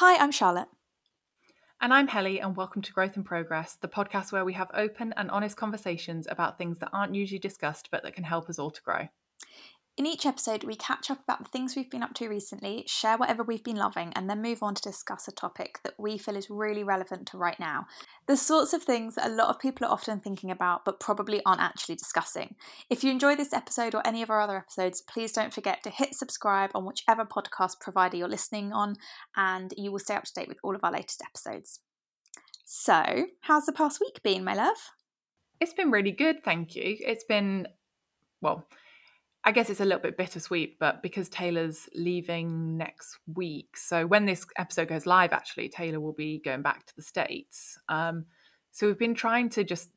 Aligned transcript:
Hi, 0.00 0.16
I'm 0.16 0.30
Charlotte. 0.30 0.68
And 1.80 1.92
I'm 1.92 2.06
Helly, 2.06 2.40
and 2.40 2.56
welcome 2.56 2.82
to 2.82 2.92
Growth 2.92 3.16
and 3.16 3.24
Progress, 3.24 3.74
the 3.74 3.88
podcast 3.88 4.30
where 4.30 4.44
we 4.44 4.52
have 4.52 4.70
open 4.72 5.12
and 5.16 5.28
honest 5.28 5.56
conversations 5.56 6.28
about 6.30 6.56
things 6.56 6.78
that 6.78 6.90
aren't 6.92 7.16
usually 7.16 7.40
discussed 7.40 7.88
but 7.90 8.04
that 8.04 8.14
can 8.14 8.22
help 8.22 8.48
us 8.48 8.60
all 8.60 8.70
to 8.70 8.82
grow. 8.82 9.08
In 9.98 10.06
each 10.06 10.26
episode, 10.26 10.62
we 10.62 10.76
catch 10.76 11.10
up 11.10 11.24
about 11.24 11.42
the 11.42 11.50
things 11.50 11.74
we've 11.74 11.90
been 11.90 12.04
up 12.04 12.14
to 12.14 12.28
recently, 12.28 12.84
share 12.86 13.18
whatever 13.18 13.42
we've 13.42 13.64
been 13.64 13.74
loving, 13.74 14.12
and 14.14 14.30
then 14.30 14.40
move 14.40 14.62
on 14.62 14.76
to 14.76 14.80
discuss 14.80 15.26
a 15.26 15.32
topic 15.32 15.80
that 15.82 15.94
we 15.98 16.16
feel 16.16 16.36
is 16.36 16.48
really 16.48 16.84
relevant 16.84 17.26
to 17.26 17.36
right 17.36 17.58
now. 17.58 17.84
The 18.28 18.36
sorts 18.36 18.72
of 18.72 18.84
things 18.84 19.16
that 19.16 19.26
a 19.26 19.34
lot 19.34 19.48
of 19.48 19.58
people 19.58 19.84
are 19.84 19.90
often 19.90 20.20
thinking 20.20 20.52
about 20.52 20.84
but 20.84 21.00
probably 21.00 21.42
aren't 21.44 21.62
actually 21.62 21.96
discussing. 21.96 22.54
If 22.88 23.02
you 23.02 23.10
enjoy 23.10 23.34
this 23.34 23.52
episode 23.52 23.92
or 23.92 24.06
any 24.06 24.22
of 24.22 24.30
our 24.30 24.40
other 24.40 24.56
episodes, 24.56 25.00
please 25.02 25.32
don't 25.32 25.52
forget 25.52 25.82
to 25.82 25.90
hit 25.90 26.14
subscribe 26.14 26.70
on 26.76 26.86
whichever 26.86 27.24
podcast 27.24 27.80
provider 27.80 28.16
you're 28.16 28.28
listening 28.28 28.72
on, 28.72 28.94
and 29.34 29.74
you 29.76 29.90
will 29.90 29.98
stay 29.98 30.14
up 30.14 30.22
to 30.22 30.32
date 30.32 30.48
with 30.48 30.58
all 30.62 30.76
of 30.76 30.84
our 30.84 30.92
latest 30.92 31.24
episodes. 31.26 31.80
So, 32.64 33.26
how's 33.40 33.66
the 33.66 33.72
past 33.72 33.98
week 34.00 34.22
been, 34.22 34.44
my 34.44 34.54
love? 34.54 34.76
It's 35.60 35.72
been 35.72 35.90
really 35.90 36.12
good, 36.12 36.44
thank 36.44 36.76
you. 36.76 36.98
It's 37.00 37.24
been, 37.24 37.66
well, 38.40 38.64
I 39.48 39.50
guess 39.50 39.70
it's 39.70 39.80
a 39.80 39.84
little 39.86 40.02
bit 40.02 40.18
bittersweet, 40.18 40.78
but 40.78 41.02
because 41.02 41.30
Taylor's 41.30 41.88
leaving 41.94 42.76
next 42.76 43.16
week, 43.34 43.78
so 43.78 44.06
when 44.06 44.26
this 44.26 44.44
episode 44.58 44.88
goes 44.88 45.06
live, 45.06 45.32
actually, 45.32 45.70
Taylor 45.70 46.00
will 46.00 46.12
be 46.12 46.42
going 46.44 46.60
back 46.60 46.84
to 46.84 46.94
the 46.94 47.00
States. 47.00 47.78
Um, 47.88 48.26
so 48.72 48.86
we've 48.86 48.98
been 48.98 49.14
trying 49.14 49.48
to 49.48 49.64
just 49.64 49.88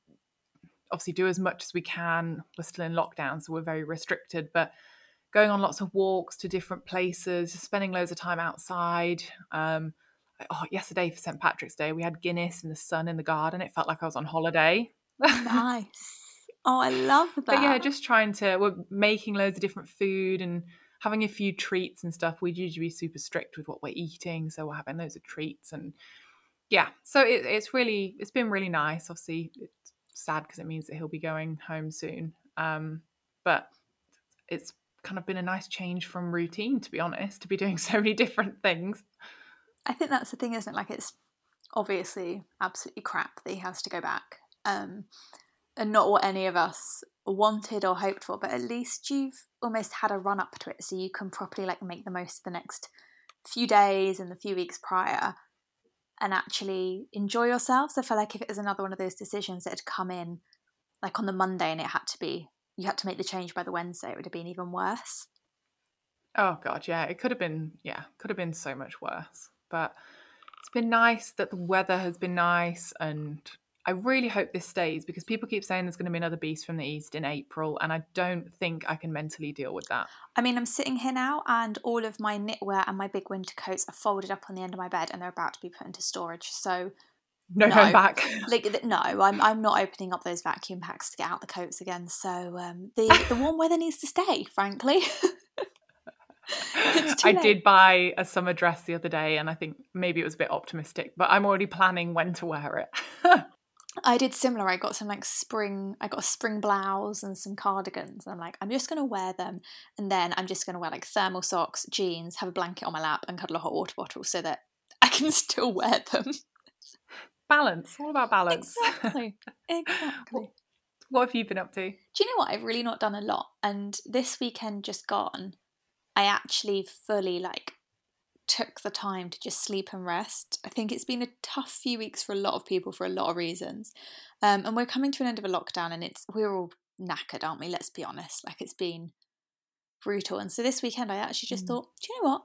obviously 0.90 1.12
do 1.12 1.28
as 1.28 1.38
much 1.38 1.66
as 1.66 1.74
we 1.74 1.82
can. 1.82 2.42
We're 2.58 2.64
still 2.64 2.86
in 2.86 2.94
lockdown, 2.94 3.44
so 3.44 3.52
we're 3.52 3.62
very 3.62 3.84
restricted, 3.84 4.48
but 4.54 4.72
going 5.34 5.50
on 5.50 5.60
lots 5.60 5.82
of 5.82 5.94
walks 5.94 6.38
to 6.38 6.48
different 6.48 6.86
places, 6.86 7.52
spending 7.52 7.92
loads 7.92 8.12
of 8.12 8.18
time 8.18 8.40
outside. 8.40 9.22
Um, 9.52 9.92
oh, 10.50 10.64
yesterday 10.72 11.10
for 11.10 11.18
St. 11.18 11.42
Patrick's 11.42 11.76
Day, 11.76 11.92
we 11.92 12.04
had 12.04 12.22
Guinness 12.22 12.64
in 12.64 12.70
the 12.70 12.76
sun 12.78 13.10
in 13.10 13.18
the 13.18 13.22
garden. 13.22 13.60
It 13.60 13.74
felt 13.74 13.90
like 13.90 14.02
I 14.02 14.06
was 14.06 14.16
on 14.16 14.24
holiday. 14.24 14.92
nice. 15.20 16.21
Oh, 16.66 16.80
I 16.80 16.90
love 16.90 17.30
that. 17.36 17.46
But 17.46 17.62
yeah, 17.62 17.78
just 17.78 18.04
trying 18.04 18.34
to, 18.34 18.58
we're 18.58 18.76
making 18.90 19.34
loads 19.34 19.58
of 19.58 19.62
different 19.62 19.90
food 19.90 20.42
and 20.42 20.64
having 21.00 21.24
a 21.24 21.28
few 21.28 21.52
treats 21.54 22.04
and 22.04 22.14
stuff. 22.14 22.42
We'd 22.42 22.58
usually 22.58 22.86
be 22.86 22.90
super 22.92 23.18
strict 23.18 23.58
with 23.58 23.68
what 23.68 23.82
we're 23.82 23.94
eating. 23.96 24.50
So 24.50 24.68
we're 24.68 24.76
having 24.76 24.98
loads 24.98 25.16
of 25.16 25.24
treats 25.24 25.74
and 25.74 25.94
yeah. 26.70 26.90
So 27.04 27.22
it, 27.22 27.46
it's 27.46 27.74
really, 27.74 28.16
it's 28.20 28.32
been 28.32 28.50
really 28.50 28.70
nice. 28.70 29.10
Obviously, 29.10 29.52
it's 29.60 29.94
sad 30.14 30.44
because 30.44 30.60
it 30.60 30.68
means 30.68 30.88
that 30.88 30.96
he'll 30.96 31.08
be 31.08 31.20
going 31.20 31.60
home 31.68 31.92
soon. 31.92 32.34
Um, 32.58 33.02
but 33.44 33.70
it's 34.48 34.74
kind 35.04 35.18
of 35.18 35.26
been 35.26 35.38
a 35.38 35.42
nice 35.42 35.68
change 35.68 36.06
from 36.06 36.34
routine, 36.34 36.80
to 36.80 36.92
be 36.92 37.00
honest, 37.00 37.42
to 37.42 37.48
be 37.48 37.58
doing 37.58 37.78
so 37.80 37.94
many 37.98 38.14
different 38.14 38.62
things. 38.62 39.04
I 39.86 39.94
think 39.94 40.12
that's 40.12 40.32
the 40.32 40.38
thing, 40.38 40.54
isn't 40.54 40.72
it? 40.72 40.76
Like 40.76 40.92
it's 40.92 41.14
obviously 41.74 42.44
absolutely 42.62 43.02
crap 43.02 43.44
that 43.44 43.54
he 43.54 43.60
has 43.60 43.82
to 43.82 43.90
go 43.90 44.02
back. 44.02 44.38
Um, 44.66 45.06
and 45.82 45.92
not 45.92 46.12
what 46.12 46.24
any 46.24 46.46
of 46.46 46.56
us 46.56 47.04
wanted 47.26 47.84
or 47.84 47.96
hoped 47.96 48.24
for, 48.24 48.38
but 48.38 48.52
at 48.52 48.62
least 48.62 49.10
you've 49.10 49.48
almost 49.64 49.94
had 49.94 50.12
a 50.12 50.18
run 50.18 50.40
up 50.40 50.52
to 50.60 50.70
it 50.70 50.84
so 50.84 50.96
you 50.96 51.10
can 51.10 51.32
properly 51.32 51.68
like 51.68 51.82
make 51.82 52.06
the 52.06 52.12
most 52.12 52.38
of 52.38 52.44
the 52.44 52.52
next 52.52 52.88
few 53.48 53.66
days 53.66 54.20
and 54.20 54.30
the 54.30 54.36
few 54.36 54.56
weeks 54.56 54.80
prior 54.82 55.34
and 56.22 56.36
actually 56.36 57.08
enjoy 57.14 57.48
yourselves. 57.48 57.98
I 57.98 58.04
feel 58.04 58.16
like 58.16 58.36
if 58.36 58.44
it 58.44 58.48
was 58.48 58.60
another 58.60 58.84
one 58.84 58.94
of 58.94 59.00
those 59.00 59.16
decisions 59.16 59.64
that 59.64 59.72
had 59.72 59.86
come 59.86 60.12
in 60.12 60.42
like 61.02 61.18
on 61.18 61.26
the 61.26 61.34
Monday 61.34 61.72
and 61.72 61.82
it 61.82 61.88
had 61.88 62.06
to 62.10 62.20
be 62.20 62.48
you 62.78 62.86
had 62.86 63.00
to 63.00 63.08
make 63.08 63.18
the 63.18 63.24
change 63.24 63.56
by 63.56 63.64
the 63.64 63.72
Wednesday, 63.72 64.12
it 64.12 64.16
would 64.16 64.26
have 64.26 64.32
been 64.32 64.46
even 64.46 64.72
worse. 64.72 65.26
Oh 66.38 66.60
god, 66.64 66.88
yeah, 66.88 67.06
it 67.06 67.18
could 67.18 67.32
have 67.32 67.40
been 67.40 67.72
yeah, 67.82 68.04
could 68.20 68.30
have 68.30 68.38
been 68.38 68.54
so 68.54 68.76
much 68.76 69.02
worse. 69.02 69.50
But 69.72 69.96
it's 70.60 70.70
been 70.70 70.90
nice 70.90 71.32
that 71.38 71.50
the 71.50 71.56
weather 71.56 71.98
has 71.98 72.20
been 72.20 72.36
nice 72.36 72.94
and 73.00 73.42
I 73.86 73.92
really 73.92 74.28
hope 74.28 74.54
this 74.54 74.66
stays 74.66 75.06
because 75.06 75.24
people 75.24 75.48
keep 75.48 75.64
saying 75.64 75.86
there's 75.86 75.96
going 75.96 76.06
to 76.06 76.12
be 76.12 76.18
another 76.18 76.38
beast 76.38 76.66
from 76.66 76.78
the 76.78 76.86
east 76.86 77.16
in 77.16 77.26
April, 77.26 77.80
and 77.82 77.92
I 77.92 78.04
don't 78.14 78.54
think 78.56 78.84
I 78.88 78.96
can 78.96 79.12
mentally 79.12 79.52
deal 79.52 79.74
with 79.74 79.88
that. 79.88 80.08
I 80.36 80.42
mean, 80.42 80.56
I'm 80.58 80.68
sitting 80.68 80.98
here 80.98 81.12
now, 81.12 81.42
and 81.48 81.80
all 81.84 82.06
of 82.06 82.20
my 82.20 82.38
knitwear 82.38 82.84
and 82.88 82.98
my 82.98 83.08
big 83.08 83.30
winter 83.30 83.54
coats 83.56 83.86
are 83.88 83.94
folded 83.94 84.30
up 84.30 84.46
on 84.50 84.56
the 84.56 84.62
end 84.62 84.74
of 84.74 84.78
my 84.78 84.88
bed, 84.88 85.10
and 85.12 85.22
they're 85.22 85.30
about 85.30 85.54
to 85.56 85.62
be 85.62 85.70
put 85.70 85.88
into 85.88 86.02
storage. 86.02 86.50
So, 86.50 86.92
no, 87.56 87.68
no. 87.68 87.76
going 87.76 87.92
back. 87.92 88.24
like, 88.48 88.84
no, 88.84 88.98
I'm 89.00 89.42
I'm 89.42 89.62
not 89.64 89.82
opening 89.82 90.14
up 90.14 90.24
those 90.24 90.44
vacuum 90.44 90.80
packs 90.80 91.10
to 91.12 91.18
get 91.18 91.32
out 91.32 91.42
the 91.42 91.48
coats 91.48 91.82
again. 91.82 92.08
So, 92.08 92.30
um, 92.58 92.92
the 92.96 93.08
the 93.30 93.36
warm 93.36 93.58
weather 93.58 93.78
needs 93.78 93.98
to 94.00 94.08
stay, 94.08 94.44
frankly. 94.44 95.00
I 97.24 97.34
did 97.34 97.64
buy 97.64 98.14
a 98.18 98.26
summer 98.26 98.54
dress 98.54 98.84
the 98.84 98.94
other 98.94 99.10
day, 99.10 99.38
and 99.38 99.50
I 99.50 99.56
think 99.56 99.78
maybe 99.94 100.22
it 100.22 100.24
was 100.24 100.36
a 100.36 100.38
bit 100.38 100.52
optimistic, 100.52 101.14
but 101.18 101.30
I'm 101.32 101.46
already 101.46 101.66
planning 101.66 102.14
when 102.14 102.34
to 102.36 102.46
wear 102.46 102.78
it. 103.24 103.44
I 104.04 104.18
did 104.18 104.34
similar. 104.34 104.70
I 104.70 104.78
got 104.78 104.96
some 104.96 105.08
like 105.08 105.26
spring, 105.26 105.96
I 106.00 106.08
got 106.08 106.22
a 106.22 106.24
spring 106.24 106.62
blouse 106.62 107.24
and 107.24 107.38
some 107.38 107.56
cardigans. 107.56 108.26
I'm 108.26 108.40
like, 108.40 108.58
I'm 108.62 108.70
just 108.70 108.90
going 108.90 109.00
to 109.00 109.06
wear 109.06 109.34
them. 109.34 109.60
And 109.98 110.12
then 110.12 110.34
I'm 110.38 110.48
just 110.48 110.66
going 110.66 110.76
to 110.76 110.80
wear 110.80 110.92
like 110.92 111.06
thermal 111.06 111.42
socks, 111.42 111.86
jeans, 111.92 112.38
have 112.38 112.50
a 112.50 112.54
blanket 112.54 112.86
on 112.86 112.94
my 112.94 113.02
lap, 113.02 113.26
and 113.28 113.38
cuddle 113.38 113.58
a 113.58 113.60
hot 113.60 113.74
water 113.74 113.94
bottle 113.98 114.24
so 114.24 114.42
that 114.42 114.60
I 115.02 115.10
can 115.10 115.32
still 115.32 115.74
wear 115.74 116.04
them. 116.12 116.26
Balance. 117.50 117.96
All 118.00 118.10
about 118.10 118.32
balance. 118.32 118.74
Exactly. 118.86 119.36
Exactly. 119.70 120.52
what 121.10 121.28
have 121.30 121.36
you 121.36 121.46
been 121.46 121.58
up 121.58 121.74
to? 121.74 121.90
Do 121.90 121.96
you 122.20 122.26
know 122.26 122.44
what? 122.44 122.52
I've 122.52 122.64
really 122.64 122.84
not 122.84 123.00
done 123.00 123.16
a 123.16 123.22
lot. 123.22 123.48
And 123.64 123.98
this 124.06 124.40
weekend 124.40 124.84
just 124.84 125.08
gone, 125.08 125.54
I 126.16 126.24
actually 126.24 126.86
fully 127.08 127.40
like 127.40 127.74
took 128.52 128.82
the 128.82 128.90
time 128.90 129.30
to 129.30 129.40
just 129.40 129.64
sleep 129.64 129.90
and 129.94 130.06
rest. 130.06 130.60
I 130.66 130.70
think 130.70 130.92
it's 130.92 131.06
been 131.06 131.22
a 131.22 131.30
tough 131.42 131.72
few 131.72 131.98
weeks 131.98 132.22
for 132.22 132.34
a 132.34 132.38
lot 132.38 132.56
of 132.56 132.66
people 132.66 132.92
for 132.92 133.06
a 133.06 133.10
lot 133.10 133.30
of 133.30 133.38
reasons. 133.38 133.94
Um, 134.42 134.66
and 134.66 134.76
we're 134.76 134.86
coming 134.86 135.14
to 135.14 135.24
an 135.24 135.30
end 135.30 135.40
of 135.40 135.46
a 135.46 135.48
lockdown 135.48 135.94
and 135.94 136.04
it's 136.04 136.26
we're 136.34 136.54
all 136.54 136.74
knackered, 137.00 137.46
aren't 137.46 137.62
we? 137.62 137.70
Let's 137.70 137.90
be 137.90 138.04
honest. 138.04 138.46
Like 138.46 138.60
it's 138.60 138.74
been 138.74 139.12
brutal. 140.04 140.38
And 140.38 140.52
so 140.52 140.62
this 140.62 140.82
weekend 140.82 141.14
I 141.14 141.16
actually 141.16 141.48
just 141.48 141.64
mm. 141.64 141.70
thought, 141.70 141.88
do 142.02 142.08
you 142.10 142.22
know 142.22 142.30
what? 142.30 142.42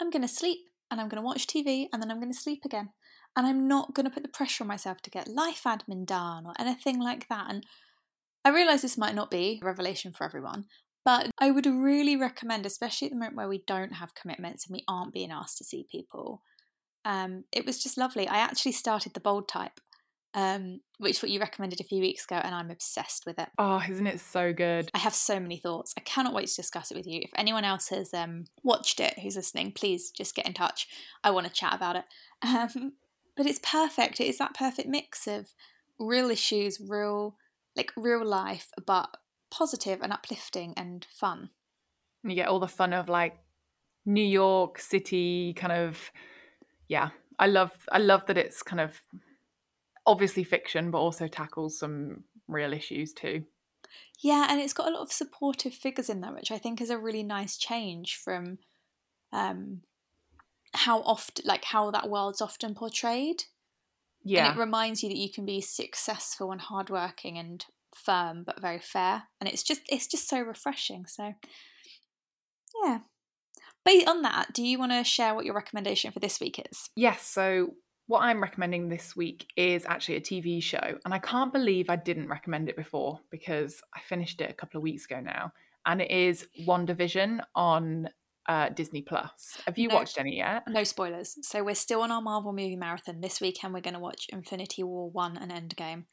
I'm 0.00 0.10
gonna 0.10 0.26
sleep 0.26 0.58
and 0.90 1.00
I'm 1.00 1.08
gonna 1.08 1.22
watch 1.22 1.46
TV 1.46 1.86
and 1.92 2.02
then 2.02 2.10
I'm 2.10 2.18
gonna 2.18 2.34
sleep 2.34 2.64
again. 2.64 2.88
And 3.36 3.46
I'm 3.46 3.68
not 3.68 3.94
gonna 3.94 4.10
put 4.10 4.24
the 4.24 4.28
pressure 4.28 4.64
on 4.64 4.68
myself 4.68 5.02
to 5.02 5.10
get 5.10 5.28
life 5.28 5.62
admin 5.64 6.04
done 6.04 6.46
or 6.46 6.54
anything 6.58 6.98
like 7.00 7.28
that. 7.28 7.46
And 7.48 7.64
I 8.44 8.48
realise 8.48 8.82
this 8.82 8.98
might 8.98 9.14
not 9.14 9.30
be 9.30 9.60
a 9.62 9.64
revelation 9.64 10.12
for 10.12 10.24
everyone, 10.24 10.64
but 11.06 11.30
I 11.38 11.52
would 11.52 11.66
really 11.66 12.16
recommend, 12.16 12.66
especially 12.66 13.06
at 13.06 13.12
the 13.12 13.18
moment 13.18 13.36
where 13.36 13.48
we 13.48 13.62
don't 13.64 13.92
have 13.92 14.16
commitments 14.16 14.66
and 14.66 14.74
we 14.74 14.82
aren't 14.88 15.14
being 15.14 15.30
asked 15.30 15.56
to 15.58 15.64
see 15.64 15.86
people. 15.88 16.42
Um, 17.04 17.44
it 17.52 17.64
was 17.64 17.80
just 17.80 17.96
lovely. 17.96 18.26
I 18.26 18.38
actually 18.38 18.72
started 18.72 19.14
the 19.14 19.20
bold 19.20 19.48
type, 19.48 19.78
um, 20.34 20.80
which 20.98 21.22
what 21.22 21.30
you 21.30 21.38
recommended 21.38 21.80
a 21.80 21.84
few 21.84 22.00
weeks 22.00 22.24
ago, 22.24 22.40
and 22.42 22.52
I'm 22.52 22.72
obsessed 22.72 23.22
with 23.24 23.38
it. 23.38 23.48
Oh, 23.56 23.80
isn't 23.88 24.08
it 24.08 24.18
so 24.18 24.52
good? 24.52 24.90
I 24.94 24.98
have 24.98 25.14
so 25.14 25.38
many 25.38 25.58
thoughts. 25.58 25.94
I 25.96 26.00
cannot 26.00 26.34
wait 26.34 26.48
to 26.48 26.56
discuss 26.56 26.90
it 26.90 26.96
with 26.96 27.06
you. 27.06 27.20
If 27.22 27.30
anyone 27.36 27.64
else 27.64 27.90
has 27.90 28.12
um, 28.12 28.46
watched 28.64 28.98
it 28.98 29.16
who's 29.20 29.36
listening, 29.36 29.70
please 29.70 30.10
just 30.10 30.34
get 30.34 30.48
in 30.48 30.54
touch. 30.54 30.88
I 31.22 31.30
want 31.30 31.46
to 31.46 31.52
chat 31.52 31.72
about 31.74 31.96
it. 31.96 32.04
Um, 32.42 32.92
but 33.34 33.46
it's 33.46 33.60
perfect. 33.62 34.20
It 34.20 34.26
is 34.26 34.38
that 34.38 34.54
perfect 34.54 34.88
mix 34.88 35.26
of 35.26 35.54
real 35.98 36.30
issues, 36.30 36.80
real 36.80 37.36
like 37.76 37.92
real 37.96 38.24
life, 38.24 38.68
but 38.86 39.08
positive 39.50 40.00
and 40.02 40.12
uplifting 40.12 40.74
and 40.76 41.06
fun. 41.10 41.50
You 42.22 42.34
get 42.34 42.48
all 42.48 42.60
the 42.60 42.68
fun 42.68 42.92
of 42.92 43.08
like 43.08 43.38
New 44.04 44.24
York 44.24 44.78
City 44.78 45.54
kind 45.54 45.72
of 45.72 46.10
yeah. 46.88 47.10
I 47.38 47.46
love 47.46 47.72
I 47.92 47.98
love 47.98 48.26
that 48.26 48.38
it's 48.38 48.62
kind 48.62 48.80
of 48.80 49.00
obviously 50.06 50.44
fiction 50.44 50.90
but 50.90 50.98
also 50.98 51.26
tackles 51.26 51.78
some 51.78 52.24
real 52.48 52.72
issues 52.72 53.12
too. 53.12 53.44
Yeah, 54.20 54.46
and 54.48 54.60
it's 54.60 54.72
got 54.72 54.88
a 54.88 54.90
lot 54.90 55.02
of 55.02 55.12
supportive 55.12 55.74
figures 55.74 56.08
in 56.08 56.20
there, 56.20 56.32
which 56.32 56.50
I 56.50 56.58
think 56.58 56.80
is 56.80 56.90
a 56.90 56.98
really 56.98 57.22
nice 57.22 57.56
change 57.56 58.16
from 58.16 58.58
um 59.32 59.82
how 60.72 61.00
often 61.00 61.44
like 61.46 61.64
how 61.64 61.90
that 61.90 62.08
world's 62.08 62.40
often 62.40 62.74
portrayed. 62.74 63.44
Yeah. 64.24 64.48
And 64.48 64.56
it 64.56 64.60
reminds 64.60 65.02
you 65.02 65.08
that 65.08 65.18
you 65.18 65.30
can 65.30 65.46
be 65.46 65.60
successful 65.60 66.50
and 66.50 66.60
hardworking 66.60 67.38
and 67.38 67.64
firm 68.04 68.44
but 68.44 68.60
very 68.60 68.78
fair. 68.80 69.24
And 69.40 69.48
it's 69.48 69.62
just 69.62 69.80
it's 69.88 70.06
just 70.06 70.28
so 70.28 70.40
refreshing. 70.40 71.06
So 71.06 71.32
yeah. 72.84 72.98
Based 73.84 74.08
on 74.08 74.22
that, 74.22 74.52
do 74.52 74.64
you 74.64 74.78
want 74.78 74.92
to 74.92 75.04
share 75.04 75.34
what 75.34 75.44
your 75.44 75.54
recommendation 75.54 76.10
for 76.10 76.18
this 76.18 76.40
week 76.40 76.60
is? 76.70 76.90
Yes. 76.96 77.22
So, 77.22 77.74
what 78.08 78.20
I'm 78.20 78.42
recommending 78.42 78.88
this 78.88 79.14
week 79.16 79.46
is 79.56 79.84
actually 79.86 80.16
a 80.16 80.20
TV 80.20 80.62
show. 80.62 80.98
And 81.04 81.14
I 81.14 81.18
can't 81.18 81.52
believe 81.52 81.88
I 81.88 81.96
didn't 81.96 82.28
recommend 82.28 82.68
it 82.68 82.76
before 82.76 83.20
because 83.30 83.80
I 83.94 84.00
finished 84.00 84.40
it 84.40 84.50
a 84.50 84.54
couple 84.54 84.78
of 84.78 84.82
weeks 84.82 85.04
ago 85.06 85.20
now. 85.20 85.52
And 85.86 86.02
it 86.02 86.10
is 86.10 86.48
WandaVision 86.66 87.40
on 87.54 88.08
uh, 88.48 88.68
Disney 88.70 89.02
Plus. 89.02 89.58
Have 89.66 89.78
you 89.78 89.88
No. 89.88 89.96
watched 89.96 90.18
any 90.18 90.36
yet? 90.36 90.64
No 90.68 90.82
spoilers. 90.84 91.36
So 91.42 91.62
we're 91.64 91.74
still 91.76 92.02
on 92.02 92.10
our 92.12 92.22
Marvel 92.22 92.52
movie 92.52 92.76
marathon. 92.76 93.20
This 93.20 93.40
weekend 93.40 93.72
we're 93.74 93.80
going 93.80 93.94
to 93.94 94.00
watch 94.00 94.26
Infinity 94.30 94.82
War 94.82 95.10
1 95.10 95.36
and 95.36 95.50
Endgame. 95.52 96.04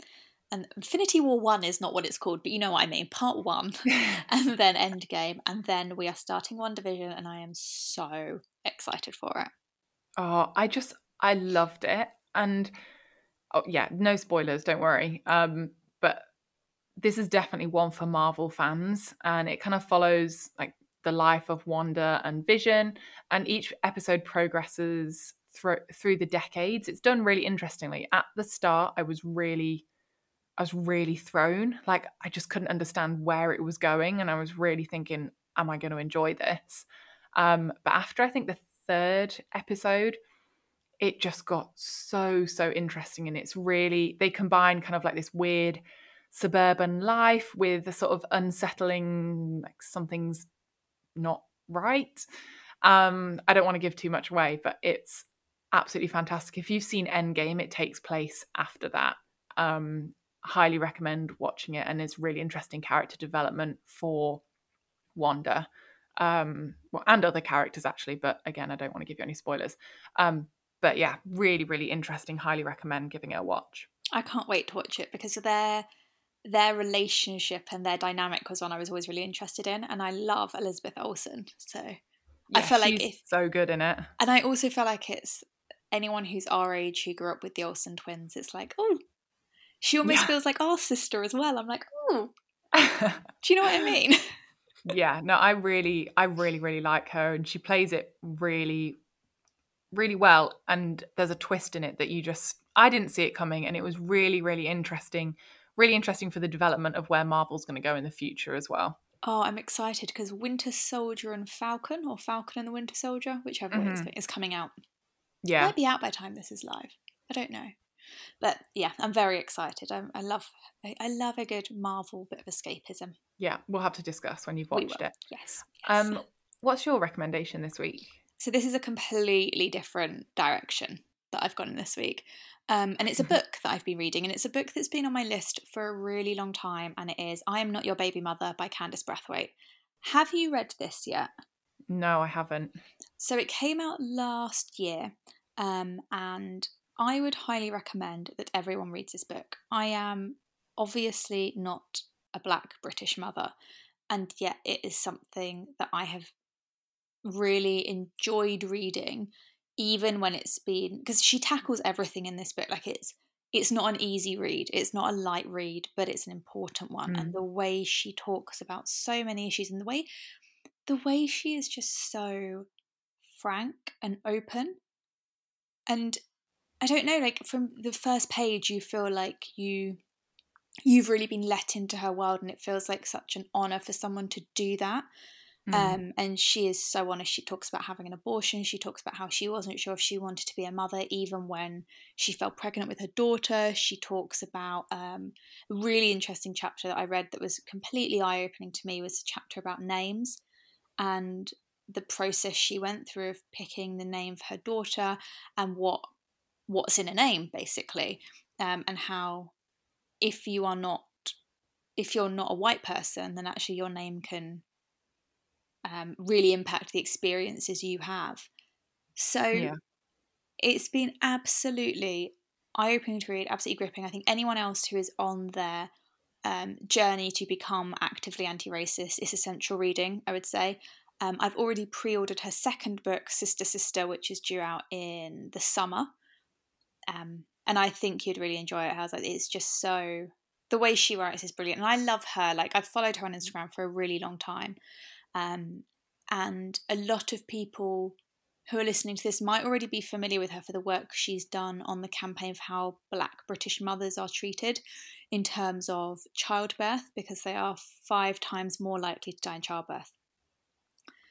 And 0.54 0.68
Infinity 0.78 1.20
War 1.20 1.40
1 1.40 1.64
is 1.64 1.82
not 1.82 1.96
what 1.96 2.06
it's 2.06 2.20
called, 2.20 2.44
but 2.44 2.52
you 2.52 2.60
know 2.60 2.74
what 2.74 2.84
I 2.84 2.86
mean. 2.86 3.08
Part 3.10 3.44
1 3.44 3.74
and 4.30 4.56
then 4.56 4.76
Endgame. 4.76 5.40
And 5.48 5.64
then 5.64 5.96
we 5.96 6.08
are 6.08 6.14
starting 6.14 6.60
WandaVision 6.60 7.18
and 7.18 7.28
I 7.28 7.40
am 7.40 7.54
so 7.54 8.40
excited 8.64 9.16
for 9.16 9.32
it. 9.36 9.48
Oh, 10.16 10.52
I 10.56 10.68
just 10.68 10.94
I 11.20 11.34
loved 11.34 11.86
it, 11.86 12.08
and 12.36 12.70
oh 13.52 13.64
yeah, 13.66 13.88
no 13.92 14.16
spoilers, 14.16 14.64
don't 14.64 14.80
worry. 14.80 15.24
Um, 15.26 15.72
but 16.02 16.22
this 16.98 17.18
is 17.18 17.28
definitely 17.28 17.68
one 17.68 17.90
for 17.90 18.06
Marvel 18.06 18.48
fans, 18.50 19.16
and 19.24 19.50
it 19.50 19.60
kind 19.60 19.74
of 19.74 19.88
follows 19.88 20.52
like 20.60 20.76
the 21.04 21.12
life 21.12 21.50
of 21.50 21.66
Wanda 21.66 22.22
and 22.24 22.46
Vision, 22.46 22.94
and 23.32 23.48
each 23.48 23.74
episode 23.84 24.24
progresses 24.24 25.34
through 25.56 25.78
through 25.92 26.18
the 26.18 26.28
decades. 26.28 26.88
It's 26.88 27.02
done 27.02 27.24
really 27.24 27.46
interestingly. 27.46 28.08
At 28.12 28.26
the 28.36 28.44
start, 28.44 28.94
I 28.98 29.02
was 29.02 29.24
really 29.24 29.86
I 30.58 30.64
was 30.64 30.74
really 30.74 31.16
thrown. 31.16 31.80
Like 31.88 32.06
I 32.24 32.30
just 32.30 32.50
couldn't 32.50 32.68
understand 32.70 33.24
where 33.24 33.54
it 33.54 33.64
was 33.64 33.78
going, 33.78 34.22
and 34.22 34.30
I 34.30 34.40
was 34.40 34.58
really 34.58 34.86
thinking, 34.86 35.32
"Am 35.58 35.70
I 35.70 35.78
going 35.78 35.92
to 35.92 35.98
enjoy 35.98 36.36
this?" 36.36 36.86
Um, 37.36 37.74
but 37.84 37.94
after 37.94 38.24
I 38.24 38.30
think 38.30 38.48
the 38.48 38.58
third 38.88 39.36
episode, 39.54 40.18
it 41.00 41.22
just 41.22 41.46
got 41.46 41.72
so 41.76 42.46
so 42.46 42.70
interesting, 42.72 43.28
and 43.28 43.38
it's 43.38 43.56
really 43.56 44.18
they 44.20 44.30
combine 44.30 44.82
kind 44.82 44.96
of 44.96 45.04
like 45.04 45.16
this 45.16 45.34
weird 45.34 45.82
suburban 46.32 47.00
life 47.00 47.54
with 47.56 47.88
a 47.88 47.92
sort 47.92 48.12
of 48.12 48.26
unsettling 48.32 49.62
like 49.62 49.82
something's 49.84 50.48
not 51.16 51.44
right. 51.70 52.26
Um, 52.82 53.40
I 53.48 53.54
don't 53.54 53.66
want 53.66 53.76
to 53.76 53.80
give 53.80 53.96
too 53.96 54.10
much 54.10 54.32
away, 54.32 54.60
but 54.64 54.78
it's 54.82 55.26
absolutely 55.72 56.08
fantastic. 56.08 56.58
If 56.58 56.70
you've 56.70 56.84
seen 56.84 57.08
Endgame, 57.08 57.62
it 57.62 57.72
takes 57.72 58.00
place 58.00 58.46
after 58.58 58.90
that. 58.90 59.16
Um, 59.58 60.14
highly 60.46 60.78
recommend 60.78 61.32
watching 61.40 61.76
it, 61.76 61.86
and 61.88 62.02
it's 62.02 62.20
really 62.20 62.42
interesting 62.42 62.82
character 62.82 63.18
development 63.18 63.80
for 63.86 64.42
Wanda, 65.16 65.68
um, 66.18 66.76
well, 66.92 67.04
and 67.08 67.24
other 67.26 67.42
characters 67.42 67.86
actually. 67.86 68.16
But 68.16 68.40
again, 68.46 68.72
I 68.72 68.76
don't 68.76 68.94
want 68.94 69.02
to 69.02 69.06
give 69.06 69.20
you 69.20 69.24
any 69.24 69.34
spoilers. 69.34 69.78
Um, 70.18 70.48
but 70.82 70.98
yeah, 70.98 71.16
really, 71.26 71.64
really 71.64 71.90
interesting. 71.90 72.38
Highly 72.38 72.64
recommend 72.64 73.12
giving 73.12 73.32
it 73.32 73.40
a 73.40 73.44
watch. 73.44 73.88
I 74.12 74.22
can't 74.22 74.50
wait 74.50 74.68
to 74.68 74.76
watch 74.76 75.00
it 75.00 75.12
because 75.12 75.36
their 75.36 75.86
their 76.46 76.76
relationship 76.76 77.70
and 77.72 77.86
their 77.86 77.98
dynamic 77.98 78.50
was 78.50 78.62
one 78.62 78.74
I 78.74 78.78
was 78.78 78.90
always 78.90 79.08
really 79.08 79.24
interested 79.24 79.66
in, 79.66 79.84
and 79.86 80.02
I 80.02 80.12
love 80.12 80.52
Elizabeth 80.60 80.94
Olsen. 80.98 81.46
So, 81.58 81.80
I 82.54 82.62
feel 82.62 82.80
like 82.82 83.02
if- 83.02 83.22
so 83.26 83.48
good 83.48 83.70
in 83.70 83.82
it. 83.82 83.98
and 84.20 84.30
I 84.30 84.42
also 84.42 84.70
feel 84.70 84.84
like 84.84 85.10
it's 85.10 85.44
anyone 85.92 86.26
who's 86.26 86.46
our 86.48 86.76
age 86.76 87.04
who 87.06 87.14
grew 87.14 87.32
up 87.32 87.44
with 87.44 87.56
the 87.56 87.64
Olsen 87.64 87.96
twins. 87.96 88.36
It's 88.36 88.54
like, 88.54 88.76
oh, 88.78 88.98
she 89.84 89.98
almost 89.98 90.22
Yeah. 90.22 90.28
feels 90.28 90.46
like 90.46 90.62
our 90.62 90.78
sister 90.78 91.24
as 91.24 91.34
well. 91.34 91.58
I'm 91.60 91.68
like, 91.68 91.86
oh, 92.10 92.30
do 92.74 93.54
you 93.54 93.56
know 93.58 93.64
what 93.64 93.80
I 93.80 93.84
mean? 93.84 94.14
yeah 94.94 95.22
no 95.24 95.36
i 95.36 95.52
really 95.52 96.10
i 96.18 96.26
really 96.26 96.60
really 96.60 96.82
like 96.82 97.08
her 97.08 97.34
and 97.36 97.48
she 97.48 97.58
plays 97.58 97.94
it 97.94 98.14
really 98.22 99.00
really 99.94 100.16
well 100.16 100.60
and 100.68 101.06
there's 101.16 101.30
a 101.32 101.36
twist 101.36 101.78
in 101.78 101.86
it 101.86 101.98
that 102.00 102.10
you 102.10 102.22
just 102.22 102.58
i 102.76 102.90
didn't 102.90 103.08
see 103.08 103.24
it 103.24 103.34
coming 103.34 103.66
and 103.66 103.78
it 103.78 103.82
was 103.82 103.98
really 103.98 104.42
really 104.42 104.68
interesting 104.68 105.36
really 105.78 105.96
interesting 105.96 106.30
for 106.30 106.42
the 106.42 106.50
development 106.50 106.98
of 106.98 107.10
where 107.10 107.24
marvel's 107.24 107.64
going 107.64 107.82
to 107.82 107.88
go 107.90 107.96
in 107.96 108.04
the 108.04 108.12
future 108.12 108.56
as 108.56 108.70
well 108.70 109.00
Oh, 109.26 109.42
I'm 109.42 109.58
excited 109.58 110.08
because 110.08 110.34
Winter 110.34 110.74
Soldier 110.74 111.32
and 111.32 111.48
Falcon, 111.48 112.02
or 112.06 112.18
Falcon 112.18 112.60
and 112.60 112.68
the 112.68 112.74
Winter 112.74 112.94
Soldier, 112.94 113.40
whichever 113.46 113.80
way 113.80 113.88
it's 113.88 114.02
Mhm. 114.02 114.06
go- 114.08 114.12
is 114.18 114.28
coming 114.28 114.54
out. 114.54 114.72
yeah 115.46 115.64
Might 115.66 115.78
be 115.78 115.86
out 115.86 116.02
by 116.02 116.10
the 116.10 116.16
time 116.18 116.36
this 116.36 116.52
is 116.52 116.66
live. 116.66 116.92
I 117.32 117.34
don't 117.34 117.50
know, 117.50 117.68
but 118.40 118.58
yeah, 118.76 118.92
I'm 119.00 119.14
very 119.14 119.40
excited. 119.40 119.92
I, 119.92 120.04
I 120.14 120.22
love, 120.22 120.50
I, 120.86 121.08
love 121.10 121.38
a 121.38 121.46
good 121.46 121.68
Marvel 121.72 122.28
bit 122.30 122.40
of 122.40 122.46
escapism. 122.46 123.14
yeah 123.38 123.58
we'll 123.68 123.82
have 123.82 123.94
to 123.94 124.04
discuss 124.04 124.46
when 124.48 124.58
you've 124.58 124.72
watched 124.72 125.02
it 125.02 125.12
Yes. 125.32 125.64
yes. 125.88 126.06
um 126.06 126.20
what's 126.62 126.86
your 126.86 127.00
recommendation 127.00 127.62
this 127.62 127.80
week 127.80 128.06
so 128.38 128.52
this 128.52 128.66
is 128.66 128.74
a 128.74 128.80
completely 128.80 129.70
different 129.70 130.26
direction 130.36 131.00
that 131.32 131.44
I've 131.44 131.56
gone 131.56 131.70
in 131.70 131.76
this 131.78 131.96
week. 131.98 132.24
Um, 132.70 132.96
and 133.00 133.08
it's 133.10 133.20
a 133.20 133.24
Mhm. 133.24 133.30
book 133.30 133.58
that 133.64 133.72
I've 133.72 133.86
been 133.86 133.98
reading, 133.98 134.24
and 134.26 134.34
it's 134.34 134.46
a 134.46 134.50
book 134.50 134.72
that's 134.74 134.88
been 134.90 135.06
on 135.06 135.14
my 135.14 135.24
list 135.24 135.60
for 135.74 135.88
a 135.88 135.98
really 135.98 136.36
long 136.36 136.54
time, 136.54 136.94
and 136.98 137.10
it 137.12 137.20
is 137.20 137.42
I 137.48 137.60
Am 137.62 137.72
Not 137.72 137.86
Your 137.86 137.96
Baby 137.96 138.22
Mother 138.22 138.54
by 138.58 138.68
Candice 138.70 139.04
Brathwaite. 139.04 139.52
Have 140.12 140.32
you 140.34 140.52
read 140.54 140.76
this 140.80 141.08
yet? 141.08 141.30
no 141.90 142.22
i 142.22 142.28
haven't 142.28 142.72
So 143.18 143.38
it 143.38 143.48
came 143.48 143.80
out 143.82 144.00
last 144.00 144.78
year, 144.80 145.14
um, 145.58 146.02
and 146.12 146.68
I 147.04 147.20
would 147.20 147.36
highly 147.36 147.70
recommend 147.70 148.32
that 148.38 148.50
everyone 148.54 148.92
reads 148.92 149.12
this 149.12 149.26
book. 149.26 149.58
I 149.70 149.88
am 149.88 150.38
obviously 150.78 151.52
not 151.58 152.04
a 152.34 152.40
black 152.40 152.76
British 152.82 153.18
mother, 153.18 153.52
and 154.10 154.34
yet 154.40 154.56
it 154.64 154.80
is 154.86 154.96
something 154.96 155.68
that 155.80 155.90
I 155.92 156.06
have 156.06 156.32
really 157.26 157.86
enjoyed 157.86 158.64
reading, 158.64 159.28
even 159.78 160.22
when 160.22 160.34
it's 160.34 160.60
been 160.60 161.00
because 161.00 161.22
she 161.22 161.40
tackles 161.40 161.82
everything 161.84 162.26
in 162.26 162.38
this 162.38 162.54
book. 162.54 162.70
Like 162.70 162.88
it's 162.88 163.16
it's 163.52 163.72
not 163.72 163.94
an 163.94 164.02
easy 164.02 164.38
read, 164.38 164.70
it's 164.72 164.94
not 164.94 165.14
a 165.14 165.18
light 165.18 165.48
read, 165.48 165.90
but 165.98 166.08
it's 166.08 166.26
an 166.26 166.32
important 166.32 166.90
one. 166.90 167.18
And 167.18 167.32
mm. 167.32 167.34
the 167.34 167.44
way 167.44 167.84
she 167.84 168.14
talks 168.14 168.62
about 168.62 168.88
so 168.88 169.26
many 169.26 169.46
issues 169.46 169.70
and 169.70 169.82
the 169.82 169.86
way 169.86 170.06
the 170.88 171.02
way 171.04 171.28
she 171.28 171.56
is 171.56 171.68
just 171.68 172.10
so 172.12 172.66
frank 173.42 173.76
and 174.02 174.20
open 174.26 174.76
and 175.90 176.18
i 176.84 176.86
don't 176.86 177.06
know 177.06 177.18
like 177.18 177.40
from 177.46 177.70
the 177.82 177.92
first 177.92 178.30
page 178.30 178.70
you 178.70 178.82
feel 178.82 179.10
like 179.10 179.46
you 179.56 179.98
you've 180.84 181.10
really 181.10 181.28
been 181.28 181.42
let 181.42 181.76
into 181.76 181.98
her 181.98 182.12
world 182.12 182.42
and 182.42 182.50
it 182.50 182.60
feels 182.60 182.90
like 182.90 183.06
such 183.06 183.36
an 183.36 183.46
honor 183.54 183.80
for 183.80 183.94
someone 183.94 184.28
to 184.30 184.42
do 184.56 184.78
that. 184.78 185.04
Mm. 185.70 185.74
um, 185.76 186.14
and 186.18 186.38
she 186.38 186.68
is 186.68 186.84
so 186.84 187.10
honest. 187.10 187.32
She 187.32 187.42
talks 187.42 187.70
about 187.70 187.86
having 187.86 188.06
an 188.06 188.12
abortion. 188.12 188.64
She 188.64 188.78
talks 188.78 189.02
about 189.02 189.16
how 189.16 189.30
she 189.30 189.48
wasn't 189.48 189.80
sure 189.80 189.94
if 189.94 190.02
she 190.02 190.18
wanted 190.18 190.46
to 190.48 190.56
be 190.58 190.66
a 190.66 190.74
mother 190.74 191.04
even 191.10 191.48
when 191.48 191.86
she 192.18 192.34
fell 192.34 192.52
pregnant 192.52 192.90
with 192.90 193.00
her 193.00 193.08
daughter. 193.16 193.72
She 193.74 193.98
talks 193.98 194.42
about 194.42 194.86
um, 194.92 195.32
a 195.72 195.76
really 195.76 196.12
interesting 196.12 196.54
chapter 196.54 196.90
that 196.90 196.98
i 196.98 197.06
read 197.06 197.30
that 197.32 197.42
was 197.42 197.60
completely 197.60 198.20
eye-opening 198.20 198.72
to 198.74 198.86
me 198.86 199.02
was 199.02 199.22
a 199.22 199.26
chapter 199.26 199.60
about 199.60 199.82
names 199.82 200.42
and 201.00 201.50
the 201.88 202.02
process 202.02 202.56
she 202.56 202.80
went 202.80 203.08
through 203.08 203.30
of 203.30 203.38
picking 203.54 203.98
the 203.98 204.06
name 204.06 204.36
for 204.36 204.46
her 204.46 204.58
daughter 204.58 205.18
and 205.58 205.76
what 205.76 206.02
what's 206.68 207.00
in 207.00 207.08
a 207.08 207.14
name 207.14 207.50
basically 207.54 208.22
um, 208.60 208.84
and 208.88 208.98
how 208.98 209.52
if 210.22 210.48
you 210.48 210.66
are 210.66 210.76
not 210.76 211.06
if 211.98 212.16
you're 212.16 212.30
not 212.30 212.52
a 212.52 212.56
white 212.56 212.84
person 212.84 213.36
then 213.36 213.48
actually 213.48 213.76
your 213.76 213.90
name 213.90 214.22
can 214.22 214.64
um, 215.90 216.16
really 216.18 216.54
impact 216.54 216.92
the 216.92 217.00
experiences 217.00 217.84
you 217.84 218.00
have. 218.00 218.48
So 219.16 219.44
Yeah. 219.60 219.76
it's 220.62 220.90
been 220.90 221.14
absolutely 221.22 222.36
eye-opening 222.76 223.20
to 223.22 223.32
read 223.32 223.48
absolutely 223.50 223.78
gripping. 223.86 224.06
I 224.06 224.10
think 224.10 224.24
anyone 224.28 224.58
else 224.58 224.86
who 224.86 224.98
is 224.98 225.12
on 225.20 225.48
their 225.50 225.90
um, 226.46 226.78
journey 226.88 227.32
to 227.32 227.46
become 227.48 227.96
actively 228.02 228.46
anti-racist 228.46 229.20
is 229.22 229.34
essential 229.34 229.78
reading 229.78 230.22
i 230.28 230.32
would 230.34 230.46
say. 230.46 230.80
Um, 231.22 231.38
i've 231.40 231.56
already 231.58 231.86
pre-ordered 231.86 232.42
her 232.42 232.52
second 232.52 233.04
book 233.04 233.30
sister 233.30 233.66
sister 233.66 234.08
which 234.08 234.32
is 234.32 234.40
due 234.42 234.62
out 234.62 234.84
in 234.92 235.50
the 235.54 235.60
summer 235.60 236.08
um, 237.08 237.46
and 237.68 237.80
i 237.80 237.90
think 237.90 238.26
you'd 238.26 238.38
really 238.38 238.58
enjoy 238.58 238.84
it. 238.84 238.96
I 238.98 239.02
was 239.02 239.14
like, 239.14 239.24
it's 239.24 239.48
just 239.48 239.80
so 239.82 240.28
the 240.70 240.78
way 240.78 240.96
she 240.96 241.16
writes 241.16 241.44
is 241.44 241.52
brilliant. 241.52 241.80
And 241.80 241.88
i 241.88 241.96
love 241.96 242.24
her. 242.36 242.54
Like 242.56 242.72
i've 242.76 242.88
followed 242.88 243.18
her 243.18 243.26
on 243.26 243.34
instagram 243.34 243.74
for 243.74 243.84
a 243.84 243.88
really 243.88 244.20
long 244.20 244.38
time. 244.38 244.76
Um, 245.36 245.84
and 246.32 246.80
a 246.90 246.96
lot 246.96 247.34
of 247.34 247.48
people 247.48 248.16
who 248.70 248.78
are 248.80 248.84
listening 248.84 249.16
to 249.16 249.24
this 249.24 249.42
might 249.42 249.66
already 249.66 249.88
be 249.88 250.02
familiar 250.02 250.40
with 250.40 250.52
her 250.52 250.62
for 250.62 250.72
the 250.72 250.80
work 250.80 251.10
she's 251.12 251.44
done 251.46 251.82
on 251.86 252.02
the 252.02 252.08
campaign 252.08 252.52
of 252.52 252.60
how 252.60 252.98
black 253.12 253.46
British 253.48 253.82
mothers 253.82 254.18
are 254.18 254.30
treated 254.30 254.80
in 255.32 255.44
terms 255.44 255.90
of 255.90 256.20
childbirth 256.34 257.12
because 257.16 257.42
they 257.42 257.56
are 257.56 257.76
five 258.08 258.40
times 258.40 258.80
more 258.80 259.00
likely 259.00 259.34
to 259.34 259.40
die 259.42 259.56
in 259.56 259.62
childbirth. 259.62 260.12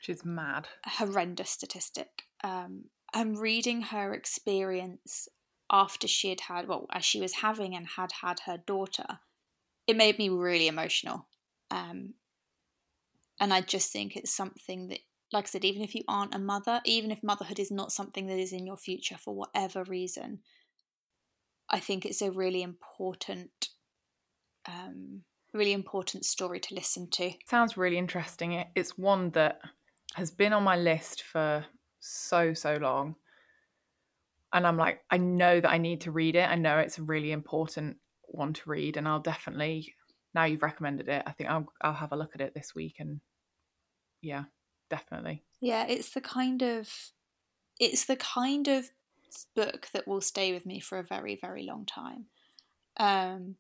which 0.01 0.17
is 0.17 0.25
mad. 0.25 0.69
A 0.85 0.91
horrendous 0.91 1.51
statistic. 1.51 2.25
Um, 2.45 2.85
and 3.15 3.39
reading 3.39 3.83
her 3.83 4.13
experience, 4.13 5.29
after 5.73 6.07
she 6.07 6.29
had 6.29 6.43
had, 6.43 6.69
well, 6.69 6.87
as 6.93 7.05
she 7.05 7.21
was 7.21 7.33
having 7.33 7.75
and 7.75 7.87
had 7.87 8.13
had 8.21 8.41
her 8.41 8.59
daughter, 8.59 9.19
it 9.87 9.97
made 9.97 10.19
me 10.19 10.29
really 10.29 10.69
emotional. 10.69 11.27
Um, 11.71 12.15
and 13.41 13.53
I 13.53 13.63
just 13.63 13.91
think 13.91 14.15
it's 14.15 14.31
something 14.31 14.89
that, 14.89 14.99
like 15.33 15.47
I 15.47 15.49
said, 15.49 15.65
even 15.65 15.83
if 15.83 15.95
you 15.95 16.03
aren't 16.07 16.35
a 16.35 16.39
mother, 16.39 16.83
even 16.85 17.11
if 17.11 17.23
motherhood 17.23 17.59
is 17.59 17.71
not 17.71 17.91
something 17.91 18.27
that 18.27 18.39
is 18.39 18.53
in 18.53 18.67
your 18.67 18.77
future 18.77 19.17
for 19.17 19.35
whatever 19.35 19.83
reason, 19.85 20.41
I 21.71 21.81
think 21.81 22.05
it's 22.05 22.21
a 22.21 22.31
really 22.31 22.63
important, 22.63 23.71
um, 24.69 25.23
really 25.55 25.73
important 25.73 26.27
story 26.27 26.61
to 26.61 26.75
listen 26.75 27.09
to. 27.13 27.33
Sounds 27.49 27.79
really 27.79 27.97
interesting. 27.97 28.63
It's 28.75 28.99
one 28.99 29.31
that 29.31 29.61
has 30.17 30.31
been 30.31 30.53
on 30.53 30.63
my 30.63 30.77
list 30.77 31.23
for 31.23 31.65
so 31.99 32.53
so 32.53 32.77
long 32.77 33.15
and 34.53 34.67
i'm 34.67 34.77
like 34.77 35.01
i 35.11 35.17
know 35.17 35.61
that 35.61 35.71
i 35.71 35.79
need 35.79 36.01
to 36.01 36.11
read 36.11 36.37
it 36.37 36.49
i 36.49 36.55
know 36.55 36.79
it's 36.79 36.99
a 36.99 37.03
really 37.03 37.33
important 37.33 37.97
one 38.29 38.53
to 38.53 38.69
read 38.69 38.97
and 38.97 39.07
i'll 39.07 39.21
definitely 39.21 39.95
now 40.35 40.45
you've 40.45 40.63
recommended 40.63 41.09
it 41.09 41.23
i 41.27 41.33
think 41.33 41.51
i'll, 41.51 41.67
I'll 41.81 41.93
have 41.93 42.13
a 42.13 42.17
look 42.17 42.35
at 42.35 42.41
it 42.41 42.55
this 42.55 42.75
week 42.75 42.97
and 42.99 43.21
yeah 44.21 44.45
definitely 44.91 45.43
yeah 45.61 45.87
it's 45.87 46.11
the 46.11 46.21
kind 46.21 46.63
of 46.63 46.89
it's 47.81 48.05
the 48.05 48.17
kind 48.17 48.69
of 48.69 48.91
book 49.57 49.89
that 49.93 50.07
will 50.07 50.21
stay 50.21 50.53
with 50.53 50.67
me 50.67 50.79
for 50.81 50.99
a 50.99 51.05
very 51.05 51.39
very 51.41 51.65
long 51.65 51.87
time 51.87 52.27
um 52.99 53.57